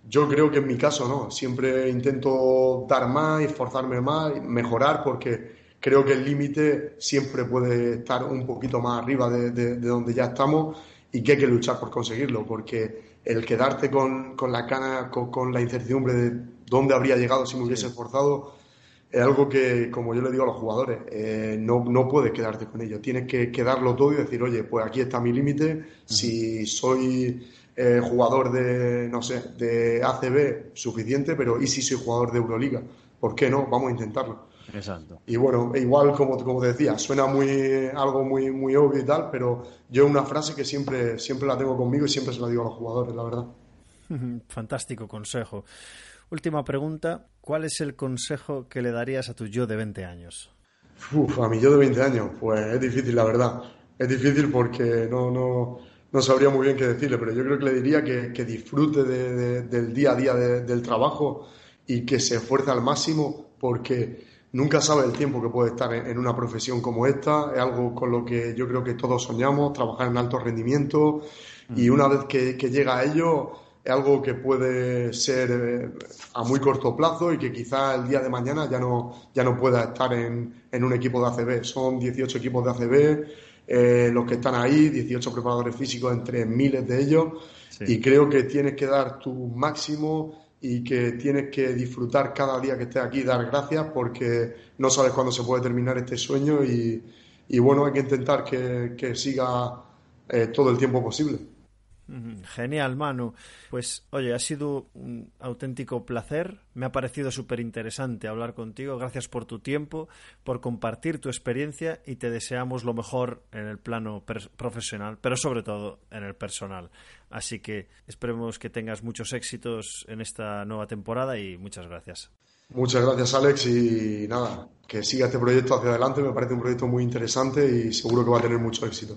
Yo 0.08 0.28
creo 0.28 0.50
que 0.50 0.58
en 0.58 0.66
mi 0.66 0.76
caso 0.76 1.08
no, 1.08 1.30
siempre 1.30 1.88
intento 1.88 2.86
dar 2.88 3.08
más, 3.08 3.42
esforzarme 3.42 4.00
más, 4.00 4.32
mejorar 4.42 5.02
porque 5.02 5.54
creo 5.80 6.04
que 6.04 6.12
el 6.12 6.24
límite 6.24 6.96
siempre 6.98 7.44
puede 7.44 7.94
estar 7.94 8.24
un 8.24 8.46
poquito 8.46 8.80
más 8.80 9.02
arriba 9.02 9.30
de 9.30 9.76
donde 9.76 10.12
ya 10.12 10.26
estamos 10.26 10.76
y 11.14 11.22
que 11.22 11.32
hay 11.32 11.38
que 11.38 11.46
luchar 11.46 11.78
por 11.78 11.90
conseguirlo, 11.90 12.44
porque 12.44 13.13
el 13.24 13.44
quedarte 13.44 13.90
con, 13.90 14.36
con 14.36 14.52
la 14.52 14.66
cana, 14.66 15.10
con, 15.10 15.52
la 15.52 15.60
incertidumbre 15.60 16.14
de 16.14 16.40
dónde 16.66 16.94
habría 16.94 17.16
llegado 17.16 17.46
si 17.46 17.56
me 17.56 17.64
hubiese 17.64 17.86
esforzado, 17.86 18.54
es 19.10 19.20
algo 19.20 19.48
que, 19.48 19.90
como 19.90 20.14
yo 20.14 20.22
le 20.22 20.30
digo 20.30 20.42
a 20.42 20.46
los 20.46 20.56
jugadores, 20.56 20.98
eh, 21.10 21.56
no, 21.58 21.84
no 21.84 22.08
puedes 22.08 22.32
quedarte 22.32 22.66
con 22.66 22.80
ello. 22.80 23.00
Tienes 23.00 23.28
que, 23.28 23.52
quedarlo 23.52 23.94
todo 23.94 24.12
y 24.12 24.16
decir, 24.16 24.42
oye, 24.42 24.64
pues 24.64 24.84
aquí 24.84 25.00
está 25.00 25.20
mi 25.20 25.32
límite. 25.32 25.84
Si 26.04 26.66
soy 26.66 27.46
eh, 27.76 28.00
jugador 28.02 28.50
de, 28.50 29.08
no 29.08 29.22
sé, 29.22 29.40
de 29.56 30.02
ACB, 30.02 30.74
suficiente, 30.74 31.36
pero 31.36 31.62
¿y 31.62 31.68
si 31.68 31.80
soy 31.80 31.98
jugador 32.04 32.32
de 32.32 32.38
Euroliga? 32.38 32.82
¿Por 33.20 33.36
qué 33.36 33.48
no? 33.48 33.66
Vamos 33.66 33.88
a 33.88 33.92
intentarlo. 33.92 34.53
Exacto. 34.72 35.20
Y 35.26 35.36
bueno, 35.36 35.72
igual 35.74 36.12
como, 36.12 36.42
como 36.42 36.60
te 36.60 36.68
decía, 36.68 36.98
suena 36.98 37.26
muy 37.26 37.88
algo 37.94 38.24
muy, 38.24 38.50
muy 38.50 38.74
obvio 38.76 39.02
y 39.02 39.04
tal, 39.04 39.30
pero 39.30 39.62
yo 39.90 40.06
una 40.06 40.22
frase 40.24 40.54
que 40.54 40.64
siempre, 40.64 41.18
siempre 41.18 41.46
la 41.46 41.58
tengo 41.58 41.76
conmigo 41.76 42.06
y 42.06 42.08
siempre 42.08 42.34
se 42.34 42.40
la 42.40 42.48
digo 42.48 42.62
a 42.62 42.66
los 42.66 42.74
jugadores, 42.74 43.14
la 43.14 43.22
verdad. 43.22 43.44
Fantástico 44.48 45.06
consejo. 45.08 45.64
Última 46.30 46.64
pregunta, 46.64 47.26
¿cuál 47.40 47.64
es 47.64 47.80
el 47.80 47.94
consejo 47.94 48.68
que 48.68 48.82
le 48.82 48.90
darías 48.90 49.28
a 49.28 49.34
tu 49.34 49.46
yo 49.46 49.66
de 49.66 49.76
20 49.76 50.04
años? 50.04 50.50
Uf, 51.12 51.38
a 51.38 51.48
mi 51.48 51.60
yo 51.60 51.70
de 51.70 51.76
20 51.76 52.02
años, 52.02 52.30
pues 52.40 52.60
es 52.60 52.80
difícil, 52.80 53.14
la 53.14 53.24
verdad. 53.24 53.62
Es 53.98 54.08
difícil 54.08 54.50
porque 54.50 55.06
no, 55.10 55.30
no, 55.30 55.78
no 56.10 56.22
sabría 56.22 56.48
muy 56.48 56.66
bien 56.66 56.76
qué 56.76 56.88
decirle, 56.88 57.18
pero 57.18 57.32
yo 57.32 57.44
creo 57.44 57.58
que 57.58 57.64
le 57.64 57.74
diría 57.74 58.02
que, 58.02 58.32
que 58.32 58.44
disfrute 58.44 59.04
del 59.04 59.92
día 59.92 60.12
a 60.12 60.14
día 60.16 60.34
del 60.34 60.82
trabajo 60.82 61.48
y 61.86 62.06
que 62.06 62.18
se 62.18 62.36
esfuerce 62.36 62.70
al 62.70 62.80
máximo 62.80 63.50
porque 63.58 64.33
nunca 64.54 64.80
sabes 64.80 65.04
el 65.04 65.12
tiempo 65.12 65.42
que 65.42 65.48
puede 65.48 65.70
estar 65.70 65.92
en, 65.92 66.16
una 66.18 66.34
profesión 66.34 66.80
como 66.80 67.06
esta. 67.06 67.52
Es 67.54 67.60
algo 67.60 67.94
con 67.94 68.10
lo 68.10 68.24
que 68.24 68.54
yo 68.56 68.66
creo 68.66 68.82
que 68.82 68.94
todos 68.94 69.22
soñamos, 69.22 69.72
trabajar 69.72 70.08
en 70.08 70.16
alto 70.16 70.38
rendimiento. 70.38 71.20
Y 71.76 71.88
una 71.88 72.08
vez 72.08 72.24
que, 72.24 72.54
llega 72.70 72.98
a 72.98 73.04
ello, 73.04 73.52
es 73.82 73.92
algo 73.92 74.22
que 74.22 74.34
puede 74.34 75.12
ser 75.12 75.50
eh, 75.50 75.90
a 76.34 76.44
muy 76.44 76.60
corto 76.60 76.96
plazo 76.96 77.32
y 77.32 77.38
que 77.38 77.52
quizás 77.52 77.98
el 77.98 78.08
día 78.08 78.20
de 78.20 78.28
mañana 78.28 78.68
ya 78.70 78.78
no, 78.78 79.28
ya 79.34 79.44
no 79.44 79.56
pueda 79.56 79.84
estar 79.84 80.12
en, 80.12 80.64
en 80.70 80.84
un 80.84 80.92
equipo 80.92 81.20
de 81.20 81.28
ACB. 81.28 81.64
Son 81.64 81.98
18 81.98 82.38
equipos 82.38 82.64
de 82.64 82.70
ACB 82.70 83.24
eh, 83.66 84.10
los 84.12 84.26
que 84.26 84.34
están 84.34 84.54
ahí, 84.54 84.90
18 84.90 85.32
preparadores 85.32 85.74
físicos 85.74 86.12
entre 86.12 86.44
miles 86.44 86.86
de 86.86 87.00
ellos, 87.00 87.26
y 87.80 87.98
creo 87.98 88.28
que 88.28 88.44
tienes 88.44 88.74
que 88.74 88.86
dar 88.86 89.18
tu 89.18 89.32
máximo 89.32 90.43
y 90.66 90.82
que 90.82 91.12
tienes 91.12 91.50
que 91.50 91.74
disfrutar 91.74 92.32
cada 92.32 92.58
día 92.58 92.78
que 92.78 92.84
estés 92.84 93.02
aquí, 93.02 93.22
dar 93.22 93.44
gracias 93.44 93.84
porque 93.92 94.56
no 94.78 94.88
sabes 94.88 95.12
cuándo 95.12 95.30
se 95.30 95.42
puede 95.42 95.62
terminar 95.62 95.98
este 95.98 96.16
sueño 96.16 96.64
y, 96.64 97.02
bueno, 97.58 97.84
hay 97.84 97.92
que 97.92 97.98
intentar 98.00 98.44
que, 98.44 99.14
siga 99.14 99.82
eh, 100.26 100.46
todo 100.46 100.70
el 100.70 100.78
tiempo 100.78 101.04
posible. 101.04 101.38
Genial, 102.06 102.96
Manu. 102.96 103.34
Pues 103.70 104.06
oye, 104.10 104.34
ha 104.34 104.38
sido 104.38 104.88
un 104.94 105.32
auténtico 105.40 106.04
placer. 106.04 106.60
Me 106.74 106.86
ha 106.86 106.92
parecido 106.92 107.30
súper 107.30 107.60
interesante 107.60 108.28
hablar 108.28 108.54
contigo. 108.54 108.98
Gracias 108.98 109.28
por 109.28 109.46
tu 109.46 109.60
tiempo, 109.60 110.08
por 110.42 110.60
compartir 110.60 111.18
tu 111.20 111.28
experiencia 111.28 112.00
y 112.06 112.16
te 112.16 112.30
deseamos 112.30 112.84
lo 112.84 112.94
mejor 112.94 113.42
en 113.52 113.66
el 113.66 113.78
plano 113.78 114.22
profesional, 114.56 115.18
pero 115.20 115.36
sobre 115.36 115.62
todo 115.62 116.00
en 116.10 116.24
el 116.24 116.34
personal. 116.34 116.90
Así 117.30 117.60
que 117.60 117.88
esperemos 118.06 118.58
que 118.58 118.70
tengas 118.70 119.02
muchos 119.02 119.32
éxitos 119.32 120.04
en 120.08 120.20
esta 120.20 120.64
nueva 120.64 120.86
temporada 120.86 121.38
y 121.38 121.56
muchas 121.56 121.86
gracias. 121.86 122.30
Muchas 122.70 123.04
gracias, 123.04 123.34
Alex. 123.34 123.66
Y 123.66 124.26
nada, 124.28 124.68
que 124.86 125.02
siga 125.02 125.26
este 125.26 125.38
proyecto 125.38 125.76
hacia 125.76 125.90
adelante. 125.90 126.22
Me 126.22 126.32
parece 126.32 126.54
un 126.54 126.60
proyecto 126.60 126.86
muy 126.86 127.02
interesante 127.02 127.66
y 127.66 127.92
seguro 127.92 128.24
que 128.24 128.30
va 128.30 128.38
a 128.38 128.42
tener 128.42 128.58
mucho 128.58 128.86
éxito. 128.86 129.16